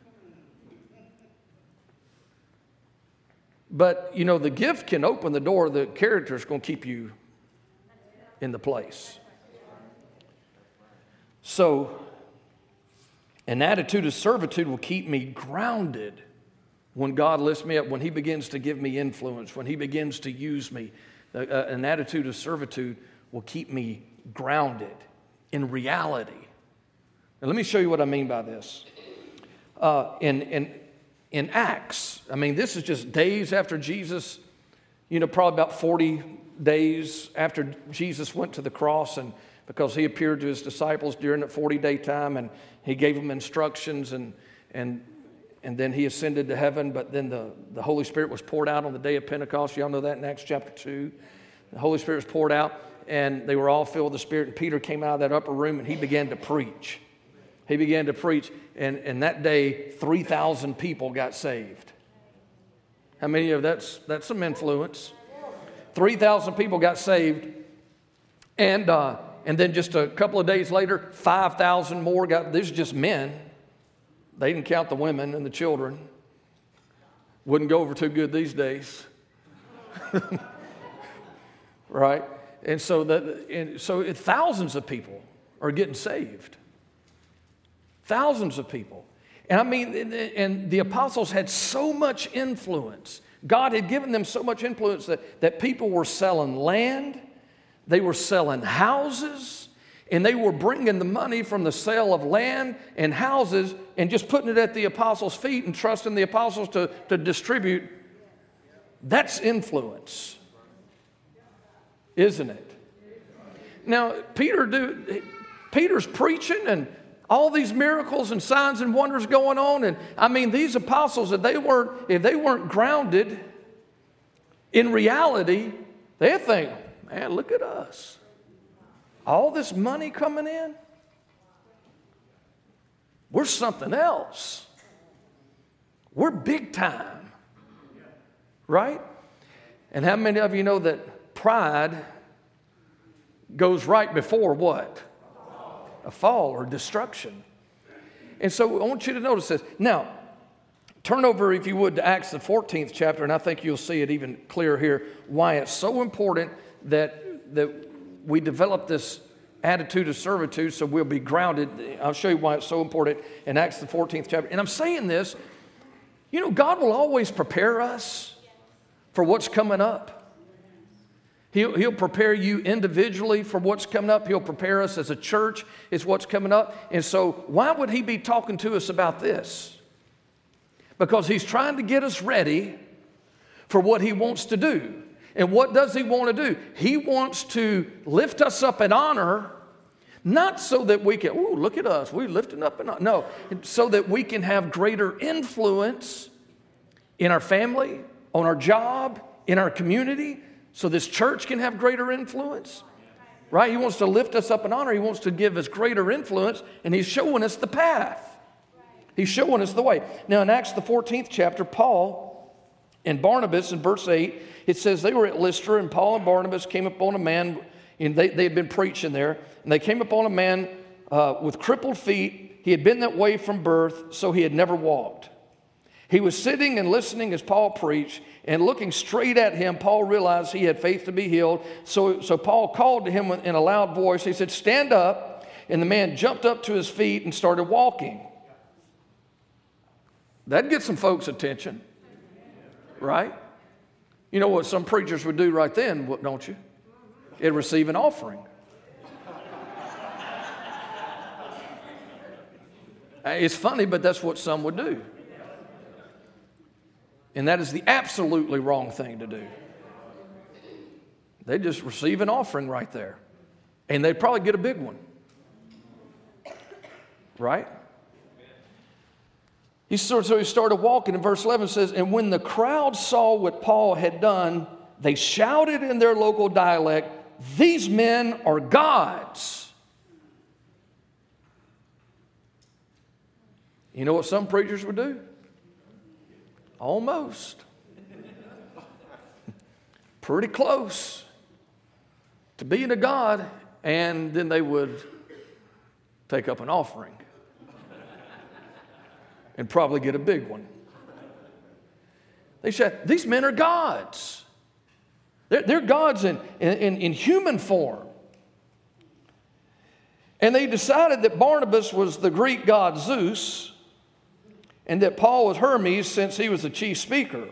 [3.71, 6.85] But, you know, the gift can open the door, the character is going to keep
[6.85, 7.11] you
[8.41, 9.19] in the place.
[11.43, 11.99] So,
[13.45, 16.21] an attitude of servitude will keep me grounded
[16.93, 20.19] when God lifts me up, when He begins to give me influence, when He begins
[20.21, 20.91] to use me.
[21.33, 22.97] Uh an attitude of servitude
[23.31, 24.95] will keep me grounded
[25.51, 26.48] in reality.
[27.41, 28.83] Now, let me show you what I mean by this.
[29.79, 30.73] Uh, in, in,
[31.31, 34.39] in Acts, I mean, this is just days after Jesus,
[35.07, 36.21] you know, probably about 40
[36.61, 39.31] days after Jesus went to the cross, and
[39.67, 42.49] because he appeared to his disciples during that 40 day time and
[42.83, 44.33] he gave them instructions, and,
[44.71, 45.01] and,
[45.63, 46.91] and then he ascended to heaven.
[46.91, 49.77] But then the, the Holy Spirit was poured out on the day of Pentecost.
[49.77, 51.09] Y'all know that in Acts chapter 2.
[51.71, 54.47] The Holy Spirit was poured out, and they were all filled with the Spirit.
[54.47, 56.99] And Peter came out of that upper room and he began to preach
[57.69, 61.93] he began to preach, and, and that day, 3,000 people got saved.
[63.21, 65.13] How many of that's that's some influence?
[65.93, 67.47] 3,000 people got saved,
[68.57, 72.51] and uh, and then just a couple of days later, 5,000 more got.
[72.51, 73.39] These are just men.
[74.37, 75.99] They didn't count the women and the children.
[77.45, 79.05] Wouldn't go over too good these days,
[81.89, 82.23] right?
[82.63, 85.21] And so that and so thousands of people
[85.61, 86.55] are getting saved.
[88.09, 89.05] Thousands of people.
[89.51, 93.21] And I mean, and the apostles had so much influence.
[93.45, 97.21] God had given them so much influence that, that people were selling land,
[97.85, 99.69] they were selling houses,
[100.11, 104.27] and they were bringing the money from the sale of land and houses and just
[104.27, 107.83] putting it at the apostles' feet and trusting the apostles to, to distribute.
[109.03, 110.39] That's influence,
[112.15, 112.71] isn't it?
[113.85, 115.21] Now, Peter do,
[115.71, 116.87] Peter's preaching and
[117.29, 121.41] all these miracles and signs and wonders going on and i mean these apostles if
[121.41, 123.39] they weren't if they weren't grounded
[124.73, 125.71] in reality
[126.19, 126.71] they think
[127.09, 128.17] man look at us.
[129.25, 130.75] All this money coming in?
[133.31, 134.65] We're something else.
[136.13, 137.31] We're big time.
[138.67, 139.01] Right?
[139.91, 142.05] And how many of you know that pride
[143.55, 145.01] goes right before what
[146.05, 147.43] a fall or destruction.
[148.39, 149.63] And so I want you to notice this.
[149.77, 150.07] Now,
[151.03, 154.01] turn over, if you would, to Acts, the 14th chapter, and I think you'll see
[154.01, 156.51] it even clearer here why it's so important
[156.85, 157.69] that, that
[158.25, 159.19] we develop this
[159.63, 161.69] attitude of servitude so we'll be grounded.
[162.01, 164.47] I'll show you why it's so important in Acts, the 14th chapter.
[164.49, 165.35] And I'm saying this,
[166.31, 168.35] you know, God will always prepare us
[169.13, 170.18] for what's coming up.
[171.51, 174.27] He'll, he'll prepare you individually for what's coming up.
[174.27, 176.75] He'll prepare us as a church is what's coming up.
[176.91, 179.75] And so, why would He be talking to us about this?
[180.99, 182.77] Because He's trying to get us ready
[183.67, 185.01] for what He wants to do.
[185.35, 186.59] And what does He want to do?
[186.75, 189.49] He wants to lift us up in honor,
[190.23, 192.99] not so that we can, oh, look at us, we're lifting up in honor.
[192.99, 193.25] No,
[193.63, 196.29] so that we can have greater influence
[197.17, 198.01] in our family,
[198.33, 200.41] on our job, in our community
[200.79, 202.85] so this church can have greater influence.
[203.51, 203.69] Right?
[203.69, 204.93] He wants to lift us up in honor.
[204.93, 208.37] He wants to give us greater influence, and he's showing us the path.
[209.13, 210.01] He's showing us the way.
[210.29, 212.55] Now, in Acts, the 14th chapter, Paul
[213.03, 216.65] and Barnabas, in verse 8, it says they were at Lystra, and Paul and Barnabas
[216.65, 217.59] came upon a man,
[217.99, 220.69] and they, they had been preaching there, and they came upon a man
[221.11, 222.61] uh, with crippled feet.
[222.63, 225.29] He had been that way from birth, so he had never walked.
[226.09, 230.51] He was sitting and listening as Paul preached, and looking straight at him, Paul realized
[230.51, 231.63] he had faith to be healed.
[231.83, 234.23] So, so Paul called to him in a loud voice.
[234.23, 235.45] He said, Stand up.
[235.69, 238.25] And the man jumped up to his feet and started walking.
[240.47, 241.81] That'd get some folks' attention,
[242.99, 243.35] right?
[244.31, 246.55] You know what some preachers would do right then, don't you?
[247.37, 248.39] It'd receive an offering.
[253.25, 255.03] It's funny, but that's what some would do.
[257.35, 259.43] And that is the absolutely wrong thing to do.
[261.45, 263.17] They just receive an offering right there.
[263.87, 264.97] And they probably get a big one.
[267.37, 267.67] Right?
[269.87, 273.33] He started, so he started walking, and verse 11 says, And when the crowd saw
[273.33, 274.67] what Paul had done,
[274.99, 277.11] they shouted in their local dialect,
[277.57, 279.71] These men are gods.
[283.93, 285.19] You know what some preachers would do?
[286.79, 287.63] Almost.
[290.21, 291.25] Pretty close
[292.57, 293.45] to being a God,
[293.83, 295.01] and then they would
[296.27, 297.13] take up an offering
[299.57, 300.67] and probably get a big one.
[302.61, 304.45] They said, These men are gods.
[305.49, 308.07] They're, they're gods in, in, in human form.
[310.39, 313.68] And they decided that Barnabas was the Greek god Zeus
[314.89, 317.47] and that Paul was Hermes since he was the chief speaker.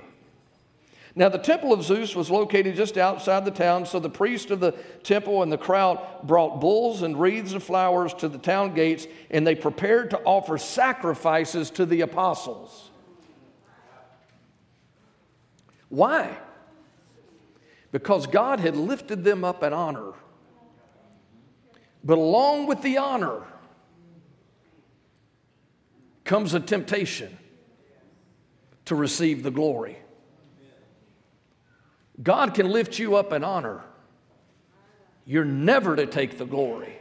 [1.15, 4.59] Now, the temple of Zeus was located just outside the town, so the priest of
[4.59, 4.71] the
[5.03, 9.45] temple and the crowd brought bulls and wreaths of flowers to the town gates, and
[9.45, 12.89] they prepared to offer sacrifices to the apostles.
[15.89, 16.37] Why?
[17.91, 20.13] Because God had lifted them up in honor.
[22.03, 23.43] But along with the honor,
[26.27, 27.35] comes a temptation
[28.85, 29.97] to receive the glory.
[32.21, 33.81] God can lift you up in honor.
[35.25, 36.93] You're never to take the glory.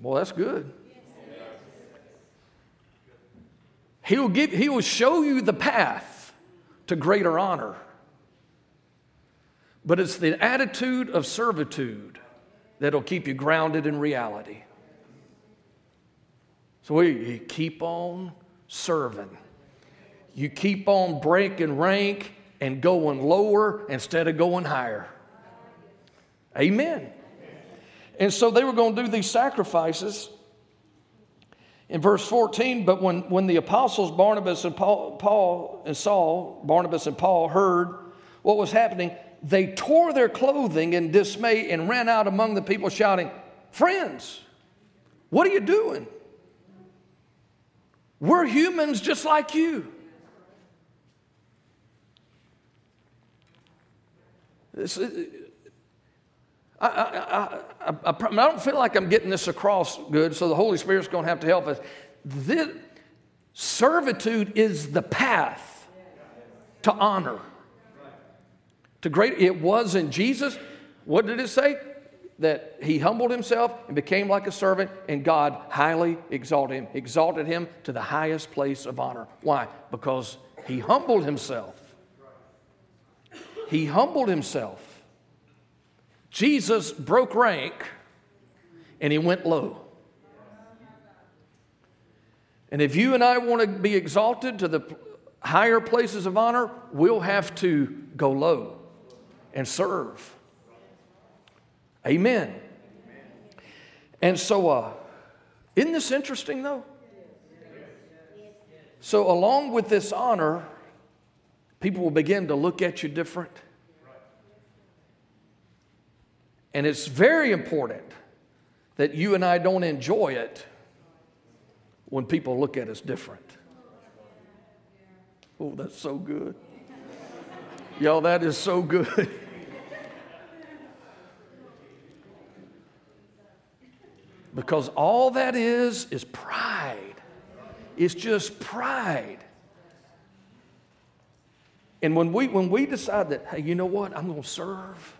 [0.00, 0.72] Well, that's good.
[4.04, 6.34] He will, give, he will show you the path
[6.88, 7.76] to greater honor.
[9.84, 12.18] But it's the attitude of servitude
[12.80, 14.64] that'll keep you grounded in reality.
[16.82, 18.32] So you keep on
[18.66, 19.36] serving.
[20.34, 25.06] You keep on breaking rank and going lower instead of going higher.
[26.58, 27.12] Amen.
[28.18, 30.28] And so they were going to do these sacrifices.
[31.88, 37.06] In verse 14, but when, when the apostles Barnabas and Paul, Paul and Saul, Barnabas
[37.06, 37.94] and Paul heard
[38.42, 42.88] what was happening, they tore their clothing in dismay and ran out among the people
[42.88, 43.30] shouting,
[43.72, 44.40] Friends,
[45.28, 46.06] what are you doing?
[48.22, 49.92] We're humans just like you.
[54.72, 54.96] This,
[56.80, 60.78] I, I, I, I, don't feel like I'm getting this across good, so the Holy
[60.78, 61.80] Spirit's going to have to help us.
[62.24, 62.68] This,
[63.54, 65.88] servitude is the path
[66.82, 67.40] to honor.
[69.00, 70.56] To great, it was in Jesus.
[71.06, 71.76] What did it say?
[72.42, 77.46] That he humbled himself and became like a servant, and God highly exalted him, exalted
[77.46, 79.26] him to the highest place of honor.
[79.40, 79.68] Why?
[79.90, 81.78] Because he humbled himself.
[83.68, 85.02] He humbled himself.
[86.30, 87.74] Jesus broke rank
[89.00, 89.80] and he went low.
[92.70, 94.96] And if you and I want to be exalted to the
[95.40, 98.78] higher places of honor, we'll have to go low
[99.52, 100.34] and serve.
[102.06, 102.48] Amen.
[102.48, 102.58] Amen.
[104.20, 104.92] And so, uh,
[105.76, 106.84] isn't this interesting though?
[109.00, 110.64] So, along with this honor,
[111.80, 113.50] people will begin to look at you different.
[116.72, 118.04] And it's very important
[118.96, 120.64] that you and I don't enjoy it
[122.06, 123.44] when people look at us different.
[125.58, 126.54] Oh, that's so good.
[127.98, 129.30] Y'all, that is so good.
[134.54, 137.14] because all that is is pride.
[137.96, 139.38] It's just pride.
[142.02, 145.16] And when we, when we decide that, hey, you know what, I'm going to serve,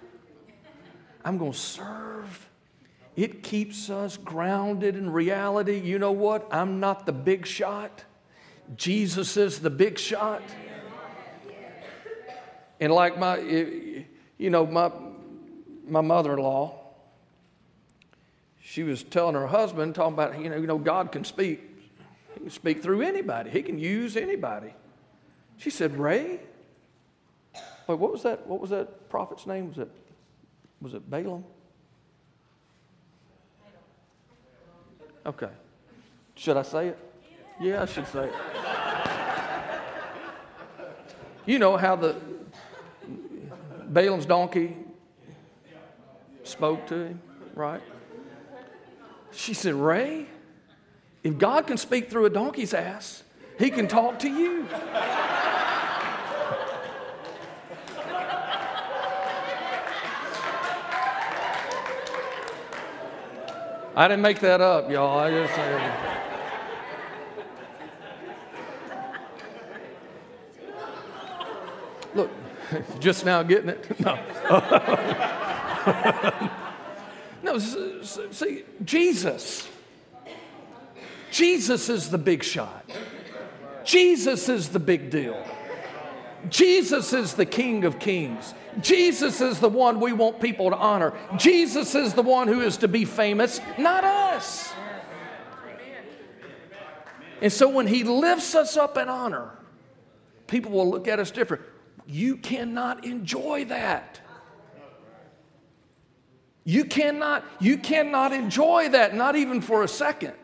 [1.24, 2.48] I'm going to serve,
[3.14, 5.78] it keeps us grounded in reality.
[5.78, 6.48] You know what?
[6.50, 8.04] I'm not the big shot.
[8.76, 10.42] Jesus is the big shot.
[12.80, 14.90] And like my, you know, my,
[15.86, 16.81] my mother in law,
[18.64, 21.60] she was telling her husband, talking about, you know, you know, God can speak.
[22.34, 23.50] He can speak through anybody.
[23.50, 24.72] He can use anybody.
[25.58, 26.40] She said, Ray?
[27.88, 28.46] Wait, what was that?
[28.46, 29.68] What was that prophet's name?
[29.68, 29.90] Was it
[30.80, 31.44] was it Balaam?
[35.26, 35.50] Okay.
[36.36, 36.98] Should I say it?
[37.60, 38.34] Yeah, I should say it.
[41.46, 42.16] You know how the
[43.88, 44.76] Balaam's donkey
[46.44, 47.22] spoke to him,
[47.54, 47.82] right?
[49.32, 50.26] She said, Ray,
[51.22, 53.22] if God can speak through a donkey's ass,
[53.58, 54.66] he can talk to you.
[63.94, 65.18] I didn't make that up, y'all.
[65.18, 66.18] I just said.
[72.14, 72.30] Look,
[73.00, 74.00] just now getting it?
[74.00, 74.18] No.
[77.42, 79.68] no, see, Jesus.
[81.30, 82.84] Jesus is the big shot.
[83.84, 85.44] Jesus is the big deal.
[86.48, 88.54] Jesus is the King of Kings.
[88.80, 91.14] Jesus is the one we want people to honor.
[91.36, 94.72] Jesus is the one who is to be famous, not us.
[97.40, 99.50] And so when he lifts us up in honor,
[100.46, 101.62] people will look at us different.
[102.06, 104.20] You cannot enjoy that.
[106.64, 110.34] You cannot, you cannot enjoy that, not even for a second.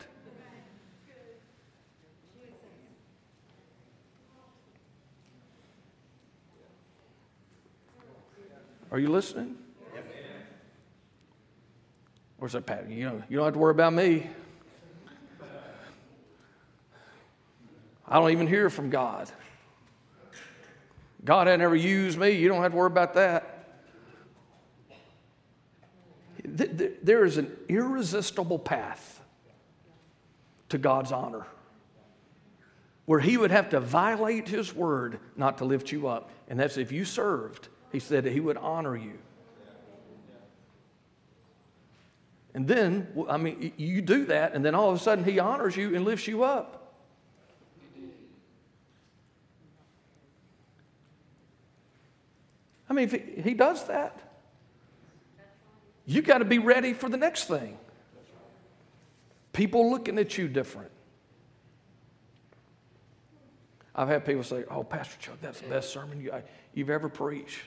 [8.91, 9.57] Are you listening?
[12.39, 12.89] Where's that Pat?
[12.89, 14.29] You, know, you don't have to worry about me.
[18.07, 19.31] I don't even hear from God.
[21.25, 22.31] God had never used me.
[22.31, 23.58] You don't have to worry about that.
[27.09, 29.23] There is an irresistible path
[30.69, 31.47] to God's honor
[33.07, 36.29] where He would have to violate His word not to lift you up.
[36.49, 39.15] And that's if you served he said that he would honor you.
[42.53, 45.79] And then, I mean, you do that, and then all of a sudden he honors
[45.79, 46.93] you and lifts you up.
[52.91, 54.28] I mean, if he does that,
[56.09, 57.77] you got to be ready for the next thing.
[59.53, 60.91] People looking at you different.
[63.95, 67.61] I've had people say, Oh, Pastor Chuck, that's the best sermon you, have ever preached.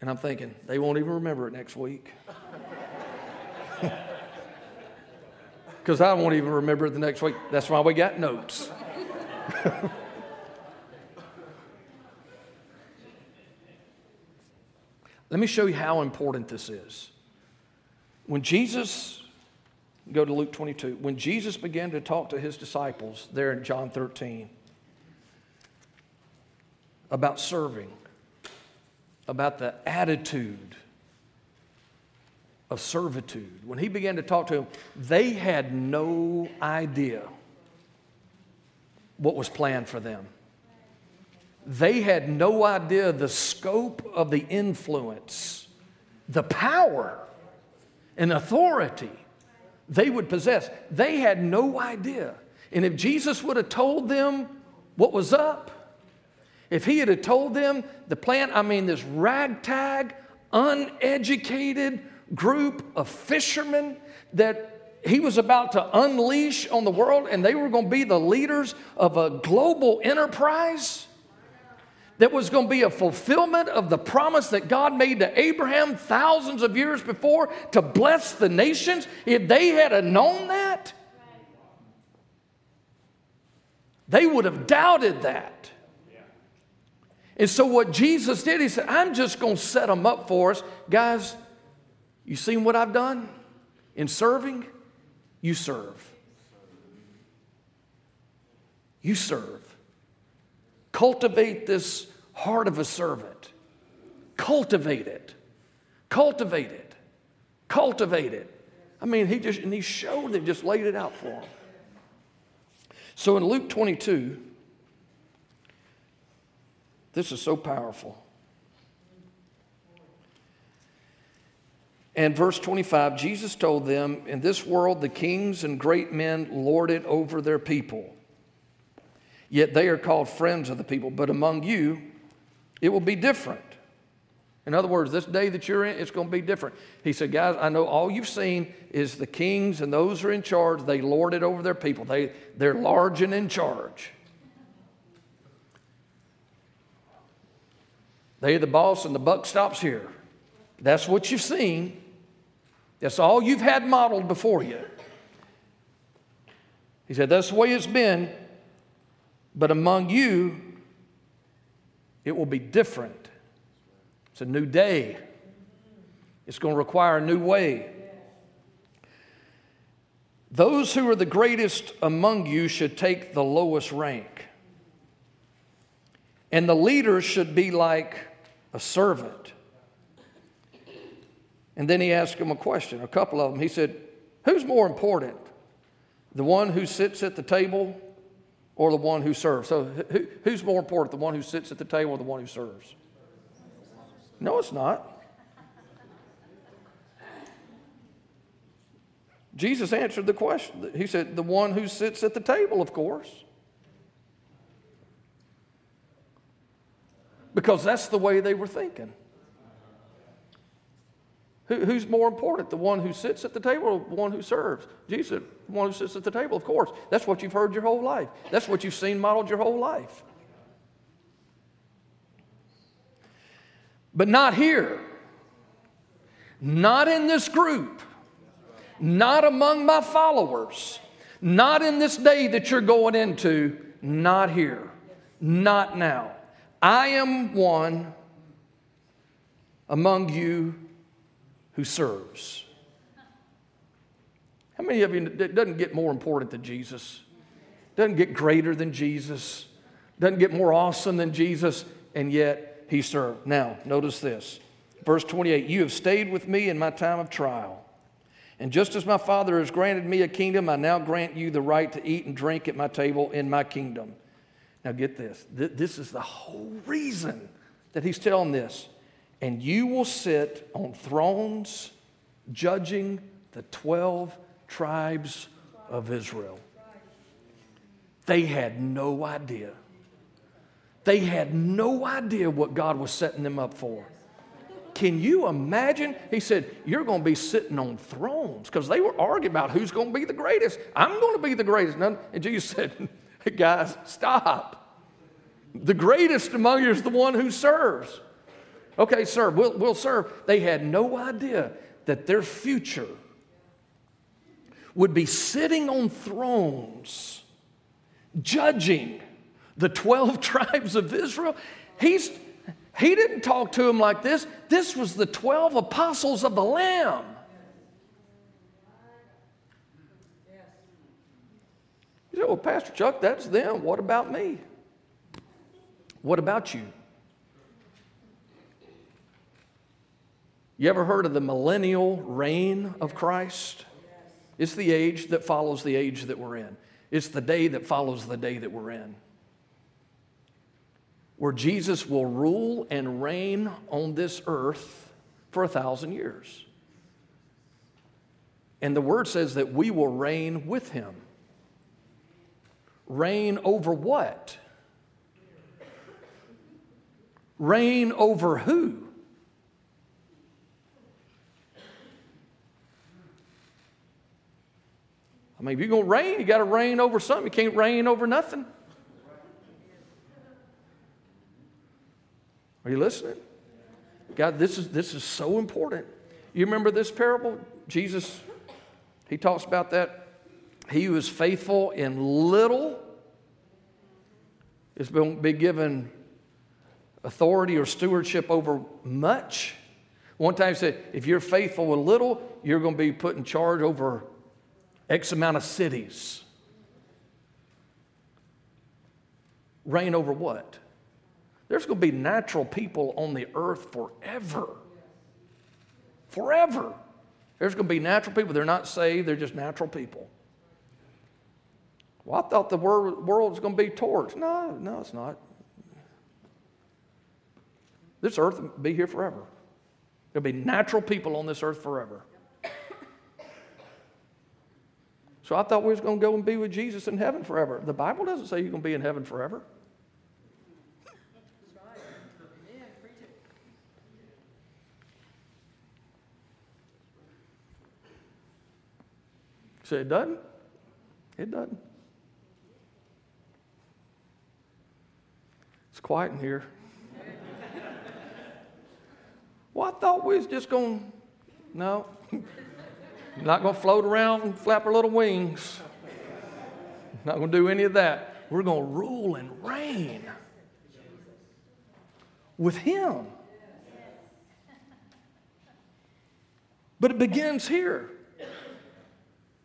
[0.00, 2.12] And I'm thinking, they won't even remember it next week.
[5.88, 7.34] Because I won't even remember it the next week.
[7.50, 8.68] That's why we got notes.
[15.30, 17.10] Let me show you how important this is.
[18.26, 19.22] When Jesus,
[20.12, 23.90] go to Luke 22, when Jesus began to talk to his disciples there in John
[23.90, 24.48] 13
[27.10, 27.90] about serving,
[29.26, 30.76] about the attitude
[32.70, 33.60] of servitude.
[33.66, 34.66] When he began to talk to them,
[34.96, 37.22] they had no idea
[39.16, 40.26] what was planned for them.
[41.68, 45.68] They had no idea the scope of the influence,
[46.26, 47.18] the power,
[48.16, 49.10] and authority
[49.90, 50.70] they would possess.
[50.90, 52.34] They had no idea.
[52.72, 54.48] And if Jesus would have told them
[54.96, 55.70] what was up,
[56.70, 60.14] if he had told them the plan, I mean, this ragtag,
[60.50, 62.00] uneducated
[62.34, 63.98] group of fishermen
[64.32, 68.04] that he was about to unleash on the world, and they were going to be
[68.04, 71.07] the leaders of a global enterprise
[72.18, 75.96] that was going to be a fulfillment of the promise that God made to Abraham
[75.96, 79.06] thousands of years before to bless the nations.
[79.24, 80.92] If they had known that,
[84.08, 85.70] they would have doubted that.
[87.36, 90.50] And so, what Jesus did, he said, I'm just going to set them up for
[90.50, 90.62] us.
[90.90, 91.36] Guys,
[92.24, 93.28] you seen what I've done
[93.94, 94.66] in serving?
[95.40, 96.12] You serve.
[99.02, 99.67] You serve.
[100.98, 103.52] Cultivate this heart of a servant.
[104.36, 105.32] Cultivate it.
[106.08, 106.92] Cultivate it.
[107.68, 108.52] Cultivate it.
[109.00, 111.44] I mean, he just, and he showed it, just laid it out for him.
[113.14, 114.42] So in Luke 22,
[117.12, 118.20] this is so powerful.
[122.16, 126.90] And verse 25, Jesus told them, In this world, the kings and great men lord
[126.90, 128.16] it over their people.
[129.50, 131.10] Yet they are called friends of the people.
[131.10, 132.02] But among you,
[132.80, 133.62] it will be different.
[134.66, 136.74] In other words, this day that you're in, it's going to be different.
[137.02, 140.32] He said, Guys, I know all you've seen is the kings and those who are
[140.32, 142.04] in charge, they lord it over their people.
[142.04, 144.10] They, they're large and in charge.
[148.40, 150.06] They're the boss and the buck stops here.
[150.80, 152.02] That's what you've seen.
[153.00, 154.80] That's all you've had modeled before you.
[157.06, 158.30] He said, That's the way it's been,
[159.58, 160.60] but among you,
[162.24, 163.28] it will be different.
[164.30, 165.18] It's a new day,
[166.46, 167.90] it's going to require a new way.
[170.50, 174.46] Those who are the greatest among you should take the lowest rank.
[176.50, 178.16] And the leader should be like
[178.72, 179.52] a servant.
[181.76, 183.60] And then he asked him a question, a couple of them.
[183.60, 183.96] He said,
[184.44, 185.36] Who's more important?
[186.34, 188.00] The one who sits at the table
[188.78, 189.68] or the one who serves?
[189.68, 192.40] So, who, who's more important, the one who sits at the table or the one
[192.40, 192.94] who serves?
[194.40, 195.16] No, it's not.
[199.56, 200.92] Jesus answered the question.
[200.94, 203.28] He said, The one who sits at the table, of course.
[207.54, 209.12] Because that's the way they were thinking.
[211.68, 214.40] Who, who's more important, the one who sits at the table or the one who
[214.42, 214.86] serves?
[215.08, 216.90] Jesus, the one who sits at the table, of course.
[217.10, 218.28] That's what you've heard your whole life.
[218.50, 220.22] That's what you've seen modeled your whole life.
[224.14, 224.98] But not here.
[226.60, 228.00] Not in this group.
[228.98, 230.98] Not among my followers.
[231.40, 233.78] Not in this day that you're going into.
[234.00, 234.90] Not here.
[235.40, 236.32] Not now.
[236.80, 238.14] I am one
[239.88, 240.74] among you
[241.78, 242.64] who serves.
[244.76, 247.20] How many of you, it doesn't get more important than Jesus?
[247.94, 249.66] Doesn't get greater than Jesus?
[250.18, 251.84] Doesn't get more awesome than Jesus?
[252.16, 253.46] And yet he served.
[253.46, 254.58] Now, notice this.
[255.06, 257.84] Verse 28 You have stayed with me in my time of trial.
[258.58, 261.62] And just as my Father has granted me a kingdom, I now grant you the
[261.62, 264.16] right to eat and drink at my table in my kingdom.
[264.84, 265.46] Now, get this.
[265.52, 267.48] This is the whole reason
[267.92, 268.88] that he's telling this
[269.40, 271.92] and you will sit on thrones
[272.52, 273.20] judging
[273.52, 274.36] the 12
[274.66, 275.48] tribes
[275.88, 276.58] of Israel.
[278.26, 279.72] They had no idea.
[281.04, 284.06] They had no idea what God was setting them up for.
[284.94, 286.16] Can you imagine?
[286.30, 289.90] He said, You're going to be sitting on thrones because they were arguing about who's
[289.90, 290.78] going to be the greatest.
[290.94, 291.98] I'm going to be the greatest.
[291.98, 293.08] And Jesus said,
[293.56, 294.98] Guys, stop.
[295.74, 298.20] The greatest among you is the one who serves.
[298.98, 300.32] Okay, sir, we'll, we'll serve.
[300.46, 301.72] They had no idea
[302.06, 303.06] that their future
[304.94, 307.44] would be sitting on thrones,
[308.42, 309.20] judging
[309.76, 311.54] the 12 tribes of Israel.
[312.00, 312.30] He's,
[312.98, 314.46] he didn't talk to them like this.
[314.68, 317.24] This was the 12 apostles of the Lamb.
[322.32, 323.82] You say, well, Pastor Chuck, that's them.
[323.82, 324.58] What about me?
[326.22, 326.82] What about you?
[330.80, 333.84] You ever heard of the millennial reign of Christ?
[334.58, 336.76] It's the age that follows the age that we're in.
[337.10, 339.16] It's the day that follows the day that we're in.
[341.36, 345.12] Where Jesus will rule and reign on this earth
[345.50, 346.64] for a thousand years.
[348.80, 351.12] And the word says that we will reign with him.
[353.08, 354.56] Reign over what?
[357.58, 359.07] Reign over who?
[365.58, 367.46] I mean, if you're going to reign, you got to reign over something.
[367.46, 368.64] You can't reign over nothing.
[372.84, 373.34] Are you listening?
[374.36, 376.06] God, this is, this is so important.
[376.54, 377.58] You remember this parable?
[377.88, 378.40] Jesus,
[379.28, 380.28] he talks about that.
[380.90, 382.98] He who is faithful in little
[384.96, 386.10] is going to be given
[387.24, 389.74] authority or stewardship over much.
[390.36, 393.44] One time he said, if you're faithful with little, you're going to be put in
[393.44, 394.24] charge over
[395.08, 396.44] X amount of cities.
[399.84, 400.78] Reign over what?
[401.68, 404.76] There's going to be natural people on the earth forever.
[406.28, 406.92] Forever.
[407.58, 408.52] There's going to be natural people.
[408.52, 410.28] They're not saved, they're just natural people.
[412.24, 414.36] Well, I thought the world, was going to be torched.
[414.36, 415.38] No, no, it's not.
[418.20, 419.44] This earth will be here forever.
[420.32, 422.24] There'll be natural people on this earth forever.
[425.48, 427.80] So I thought we was going to go and be with Jesus in heaven forever.
[427.82, 429.62] The Bible doesn't say you're going to be in heaven forever.
[439.84, 440.38] So it doesn't?
[441.38, 441.78] It doesn't.
[445.92, 446.62] It's quiet in here.
[449.72, 451.10] well, I thought we was just going,
[451.74, 452.04] to
[453.38, 453.44] no.
[453.44, 455.80] Not going to float around and flap our little wings.
[457.24, 458.34] Not going to do any of that.
[458.50, 460.24] We're going to rule and reign
[462.56, 463.26] with Him.
[467.00, 468.10] But it begins here.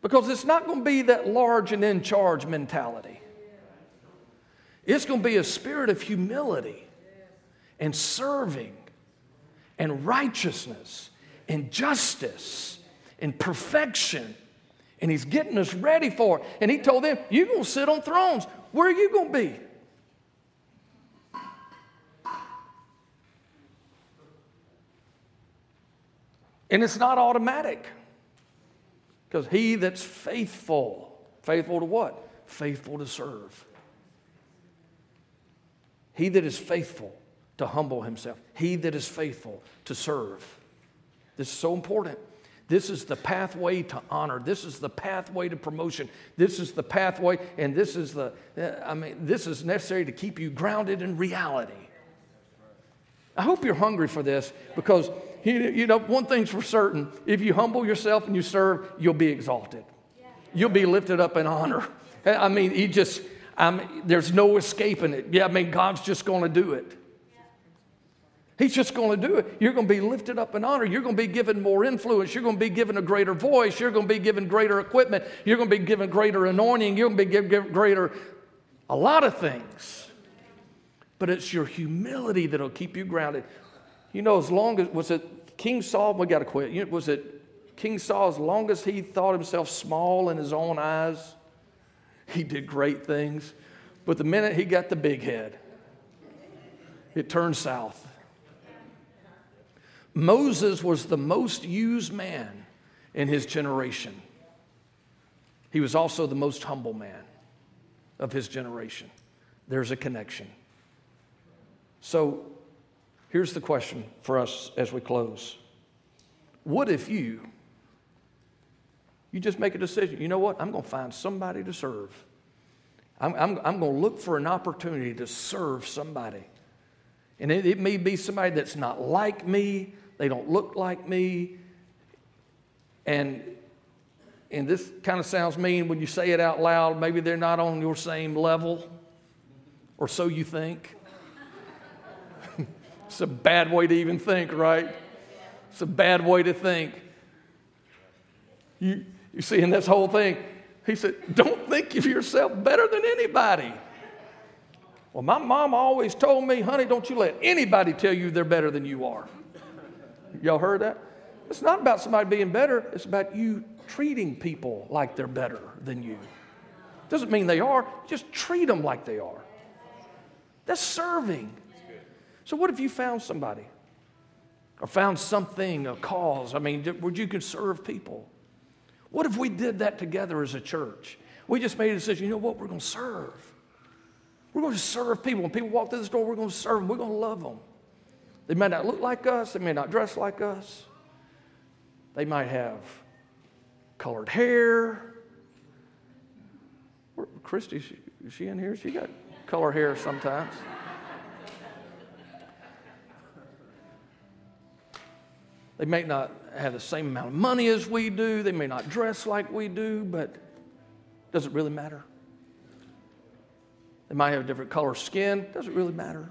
[0.01, 3.21] Because it's not going to be that large and in charge mentality.
[4.85, 6.85] It's going to be a spirit of humility
[7.79, 8.75] and serving
[9.79, 11.09] and righteousness
[11.47, 12.79] and justice
[13.23, 14.35] and perfection.
[15.01, 16.45] And he's getting us ready for it.
[16.61, 18.45] And he told them, You're going to sit on thrones.
[18.71, 19.59] Where are you going to be?
[26.69, 27.85] And it's not automatic.
[29.29, 32.29] Because he that's faithful, faithful to what?
[32.45, 33.65] Faithful to serve.
[36.13, 37.15] He that is faithful
[37.57, 40.43] to humble himself, he that is faithful to serve.
[41.37, 42.19] This is so important.
[42.67, 44.39] This is the pathway to honor.
[44.39, 46.09] This is the pathway to promotion.
[46.37, 50.11] This is the pathway, and this is the, uh, I mean, this is necessary to
[50.11, 51.73] keep you grounded in reality.
[53.35, 55.09] I hope you're hungry for this because,
[55.43, 59.27] you know, one thing's for certain if you humble yourself and you serve, you'll be
[59.27, 59.83] exalted.
[60.53, 61.87] You'll be lifted up in honor.
[62.25, 63.21] I mean, he just,
[63.57, 65.27] I mean, there's no escaping it.
[65.31, 66.97] Yeah, I mean, God's just going to do it.
[68.63, 69.57] He's just going to do it.
[69.59, 70.85] You're going to be lifted up in honor.
[70.85, 72.33] You're going to be given more influence.
[72.33, 73.77] You're going to be given a greater voice.
[73.77, 75.25] You're going to be given greater equipment.
[75.43, 76.95] You're going to be given greater anointing.
[76.95, 78.13] You're going to be given greater,
[78.89, 80.07] a lot of things.
[81.19, 83.43] But it's your humility that'll keep you grounded.
[84.13, 86.13] You know, as long as, was it King Saul?
[86.13, 86.89] We got to quit.
[86.89, 91.35] Was it King Saul, as long as he thought himself small in his own eyes,
[92.27, 93.53] he did great things.
[94.05, 95.59] But the minute he got the big head,
[97.13, 98.07] it turned south.
[100.13, 102.65] Moses was the most used man
[103.13, 104.21] in his generation.
[105.71, 107.23] He was also the most humble man
[108.19, 109.09] of his generation.
[109.67, 110.47] There's a connection.
[112.01, 112.45] So
[113.29, 115.57] here's the question for us as we close
[116.63, 117.47] What if you?
[119.31, 120.21] You just make a decision.
[120.21, 120.61] You know what?
[120.61, 122.11] I'm going to find somebody to serve.
[123.19, 126.43] I'm, I'm, I'm going to look for an opportunity to serve somebody.
[127.39, 131.57] And it, it may be somebody that's not like me, they don't look like me.
[133.05, 133.43] And,
[134.49, 136.97] and this kind of sounds mean when you say it out loud.
[136.97, 138.89] Maybe they're not on your same level,
[139.97, 140.95] or so you think.
[143.05, 144.95] it's a bad way to even think, right?
[145.71, 146.93] It's a bad way to think.
[148.79, 149.03] You,
[149.33, 150.37] you see, in this whole thing,
[150.85, 153.73] he said, Don't think of yourself better than anybody.
[155.11, 158.71] Well, my mom always told me, honey, don't you let anybody tell you they're better
[158.71, 159.27] than you are.
[160.43, 160.97] Y'all heard that?
[161.49, 166.03] It's not about somebody being better, it's about you treating people like they're better than
[166.03, 166.19] you.
[167.07, 169.41] Doesn't mean they are, just treat them like they are.
[170.65, 171.53] That's serving.
[172.43, 173.65] So, what if you found somebody
[174.81, 176.53] or found something, a cause?
[176.53, 178.27] I mean, would you can serve people?
[179.11, 181.17] What if we did that together as a church?
[181.47, 183.33] We just made a decision, you know what, we're going to serve.
[184.53, 185.41] We're going to serve people.
[185.41, 186.89] When people walk through the door, we're going to serve them.
[186.89, 187.59] We're going to love them.
[188.47, 190.85] They may not look like us, they may not dress like us,
[192.13, 192.81] they might have
[193.97, 195.13] colored hair,
[197.43, 197.83] Christy,
[198.25, 198.75] is she in here?
[198.75, 199.09] She got
[199.45, 200.53] color hair sometimes.
[205.77, 208.43] They may not have the same amount of money as we do.
[208.43, 210.35] They may not dress like we do, but
[211.31, 212.05] does it really matter?
[214.07, 215.47] They might have a different color skin.
[215.53, 216.29] Does it really matter?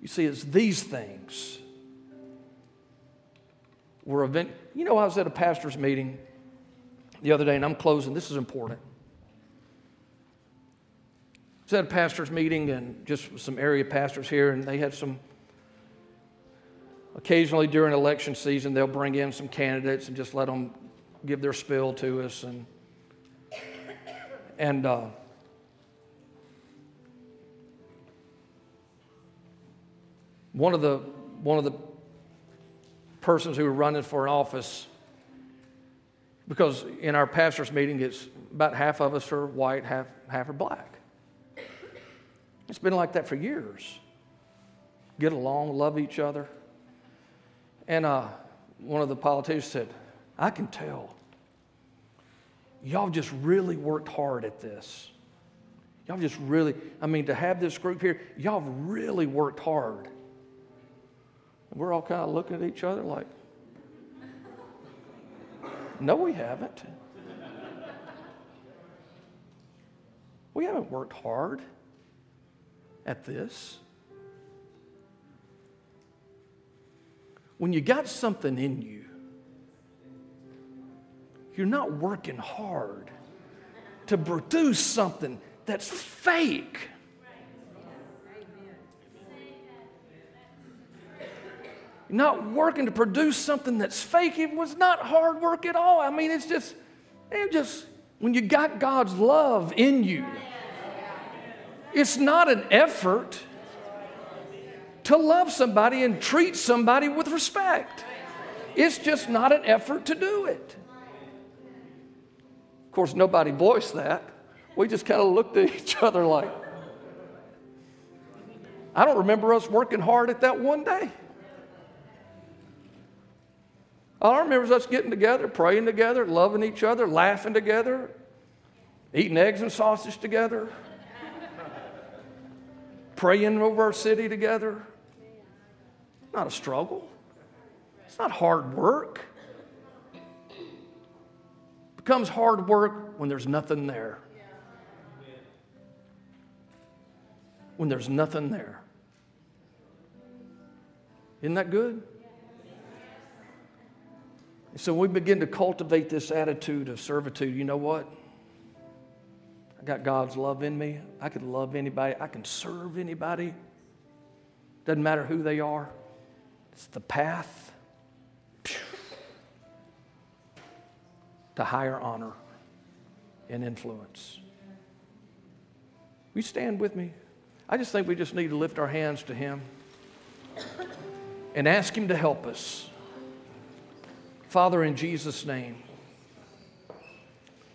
[0.00, 1.58] You see, it's these things.
[4.04, 4.50] We're event.
[4.74, 6.18] You know, I was at a pastor's meeting
[7.22, 8.14] the other day, and I'm closing.
[8.14, 8.80] This is important.
[11.34, 14.94] I was at a pastor's meeting, and just some area pastors here, and they had
[14.94, 15.20] some
[17.16, 20.72] Occasionally during election season, they'll bring in some candidates and just let them
[21.26, 22.44] give their spill to us.
[22.44, 22.66] And,
[24.58, 25.06] and uh,
[30.60, 30.98] one of the
[31.42, 31.72] one of the
[33.22, 34.86] persons who were running for an office,
[36.48, 40.52] because in our pastors' meeting, it's about half of us are white, half half are
[40.52, 40.98] black.
[42.68, 43.98] It's been like that for years.
[45.18, 46.46] Get along, love each other.
[47.88, 48.28] And uh,
[48.78, 49.88] one of the politicians said,
[50.38, 51.14] I can tell.
[52.84, 55.08] Y'all just really worked hard at this.
[56.06, 60.08] Y'all just really, I mean, to have this group here, y'all really worked hard.
[61.74, 63.26] We're all kind of looking at each other like,
[66.00, 66.82] no, we haven't.
[70.54, 71.60] We haven't worked hard
[73.06, 73.78] at this.
[77.60, 79.04] when you got something in you,
[81.54, 83.10] you're not working hard
[84.06, 86.88] to produce something that's fake.
[92.12, 94.38] Not working to produce something that's fake.
[94.38, 96.00] It was not hard work at all.
[96.00, 96.74] I mean, it's just,
[97.30, 97.86] it just,
[98.18, 100.24] when you got God's love in you,
[101.92, 103.38] it's not an effort
[105.04, 108.04] to love somebody and treat somebody with respect.
[108.76, 110.76] It's just not an effort to do it.
[112.86, 114.22] Of course, nobody voiced that.
[114.76, 116.50] We just kind of looked at each other like,
[118.94, 121.10] I don't remember us working hard at that one day.
[124.22, 128.10] All I remember is us getting together, praying together, loving each other, laughing together,
[129.14, 130.68] eating eggs and sausage together,
[133.16, 134.82] praying over our city together.
[136.34, 137.08] Not a struggle.
[138.06, 139.22] It's not hard work.
[140.12, 140.60] It
[141.96, 144.18] becomes hard work when there's nothing there.
[147.78, 148.82] When there's nothing there.
[151.40, 152.02] Isn't that good?
[154.76, 157.54] So we begin to cultivate this attitude of servitude.
[157.56, 158.06] You know what?
[159.80, 161.00] I got God's love in me.
[161.20, 162.14] I can love anybody.
[162.20, 163.54] I can serve anybody.
[164.84, 165.88] Doesn't matter who they are.
[166.72, 167.72] It's the path
[171.56, 172.32] to higher honor
[173.48, 174.38] and influence.
[176.34, 177.12] You stand with me?
[177.68, 179.62] I just think we just need to lift our hands to Him
[181.54, 182.89] and ask Him to help us.
[184.50, 185.80] Father, in Jesus' name,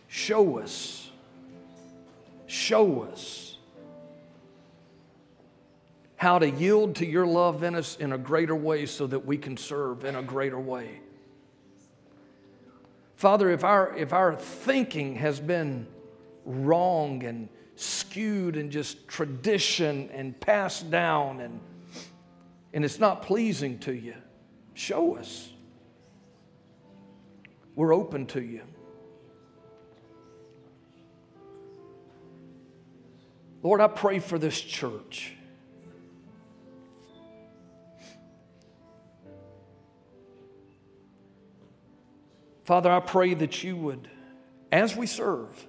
[0.09, 1.09] show us,
[2.47, 3.55] show us
[6.17, 9.37] how to yield to your love in us in a greater way so that we
[9.37, 10.99] can serve in a greater way.
[13.15, 15.87] Father, if our, if our thinking has been
[16.43, 17.47] wrong and
[17.77, 21.57] skewed and just tradition and passed down and,
[22.73, 24.15] and it's not pleasing to you,
[24.73, 25.51] show us.
[27.75, 28.61] We're open to you.
[33.61, 35.33] Lord, I pray for this church.
[42.63, 44.07] Father, I pray that you would,
[44.71, 45.67] as we serve,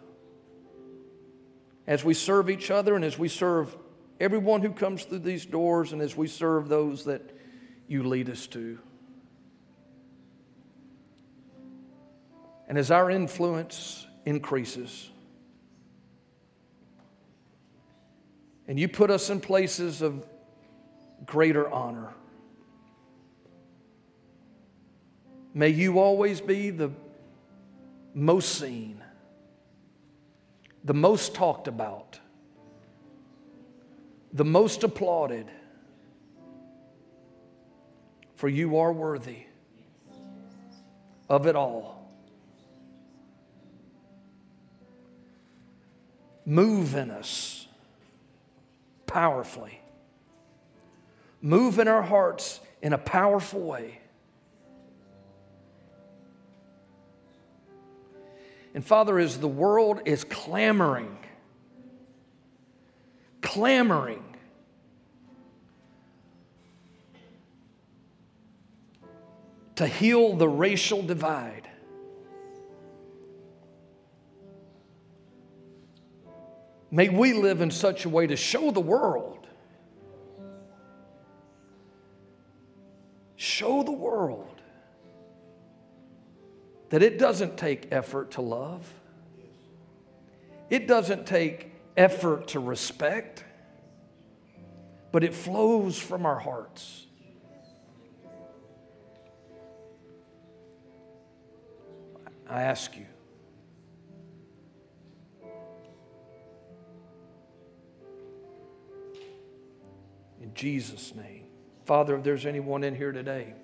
[1.86, 3.76] as we serve each other and as we serve
[4.18, 7.22] everyone who comes through these doors and as we serve those that
[7.88, 8.78] you lead us to.
[12.76, 15.08] And as our influence increases,
[18.68, 20.26] and you put us in places of
[21.24, 22.12] greater honor.
[25.54, 26.90] May you always be the
[28.12, 29.02] most seen,
[30.84, 32.20] the most talked about,
[34.34, 35.46] the most applauded.
[38.34, 39.44] For you are worthy
[41.30, 41.95] of it all.
[46.46, 47.66] Move in us
[49.06, 49.80] powerfully.
[51.42, 54.00] Move in our hearts in a powerful way.
[58.74, 61.16] And Father, as the world is clamoring,
[63.40, 64.22] clamoring
[69.76, 71.65] to heal the racial divide,
[76.90, 79.46] may we live in such a way to show the world,
[83.36, 84.60] show the world
[86.90, 88.88] that it doesn't take effort to love,
[90.70, 93.44] it doesn't take effort to respect,
[95.12, 97.06] but it flows from our hearts.
[102.48, 103.06] I ask you.
[110.56, 111.44] Jesus' name.
[111.84, 113.54] Father, if there's anyone in here today,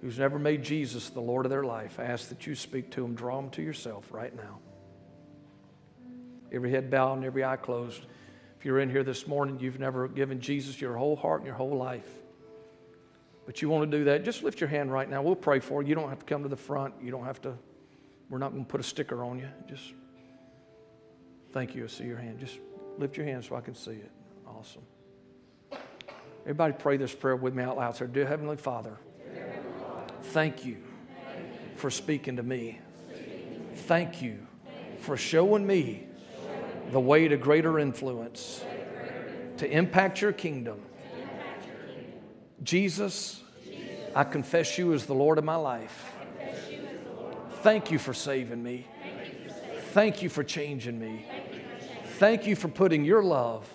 [0.00, 3.02] who's never made Jesus the Lord of their life, I ask that you speak to
[3.02, 4.60] them, draw them to yourself right now.
[6.52, 8.06] Every head bowed and every eye closed.
[8.58, 11.56] If you're in here this morning, you've never given Jesus your whole heart and your
[11.56, 12.08] whole life.
[13.44, 15.22] But you want to do that, just lift your hand right now.
[15.22, 15.88] We'll pray for you.
[15.88, 16.94] You don't have to come to the front.
[17.02, 17.54] You don't have to,
[18.28, 19.48] we're not going to put a sticker on you.
[19.66, 19.94] Just
[21.52, 21.84] thank you.
[21.84, 22.38] I see your hand.
[22.38, 22.58] Just
[22.98, 24.10] lift your hand so I can see it.
[24.46, 24.82] Awesome.
[26.48, 27.94] Everybody pray this prayer with me out loud.
[27.94, 28.96] Say, Dear Heavenly Father,
[30.22, 30.78] Thank you
[31.76, 32.80] for speaking to me.
[33.74, 34.46] Thank you
[35.00, 36.06] for showing me
[36.90, 38.64] the way to greater influence
[39.58, 40.80] to impact your kingdom.
[42.62, 43.42] Jesus,
[44.14, 46.12] I confess you as the Lord of my life.
[47.62, 48.86] Thank you for saving me.
[49.92, 51.26] Thank you for changing me.
[52.18, 53.70] Thank you for putting your love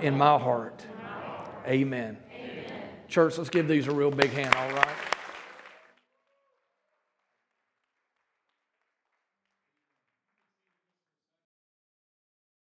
[0.00, 0.84] in my heart.
[1.68, 2.16] Amen.
[3.08, 5.17] Church, let's give these a real big hand, all right?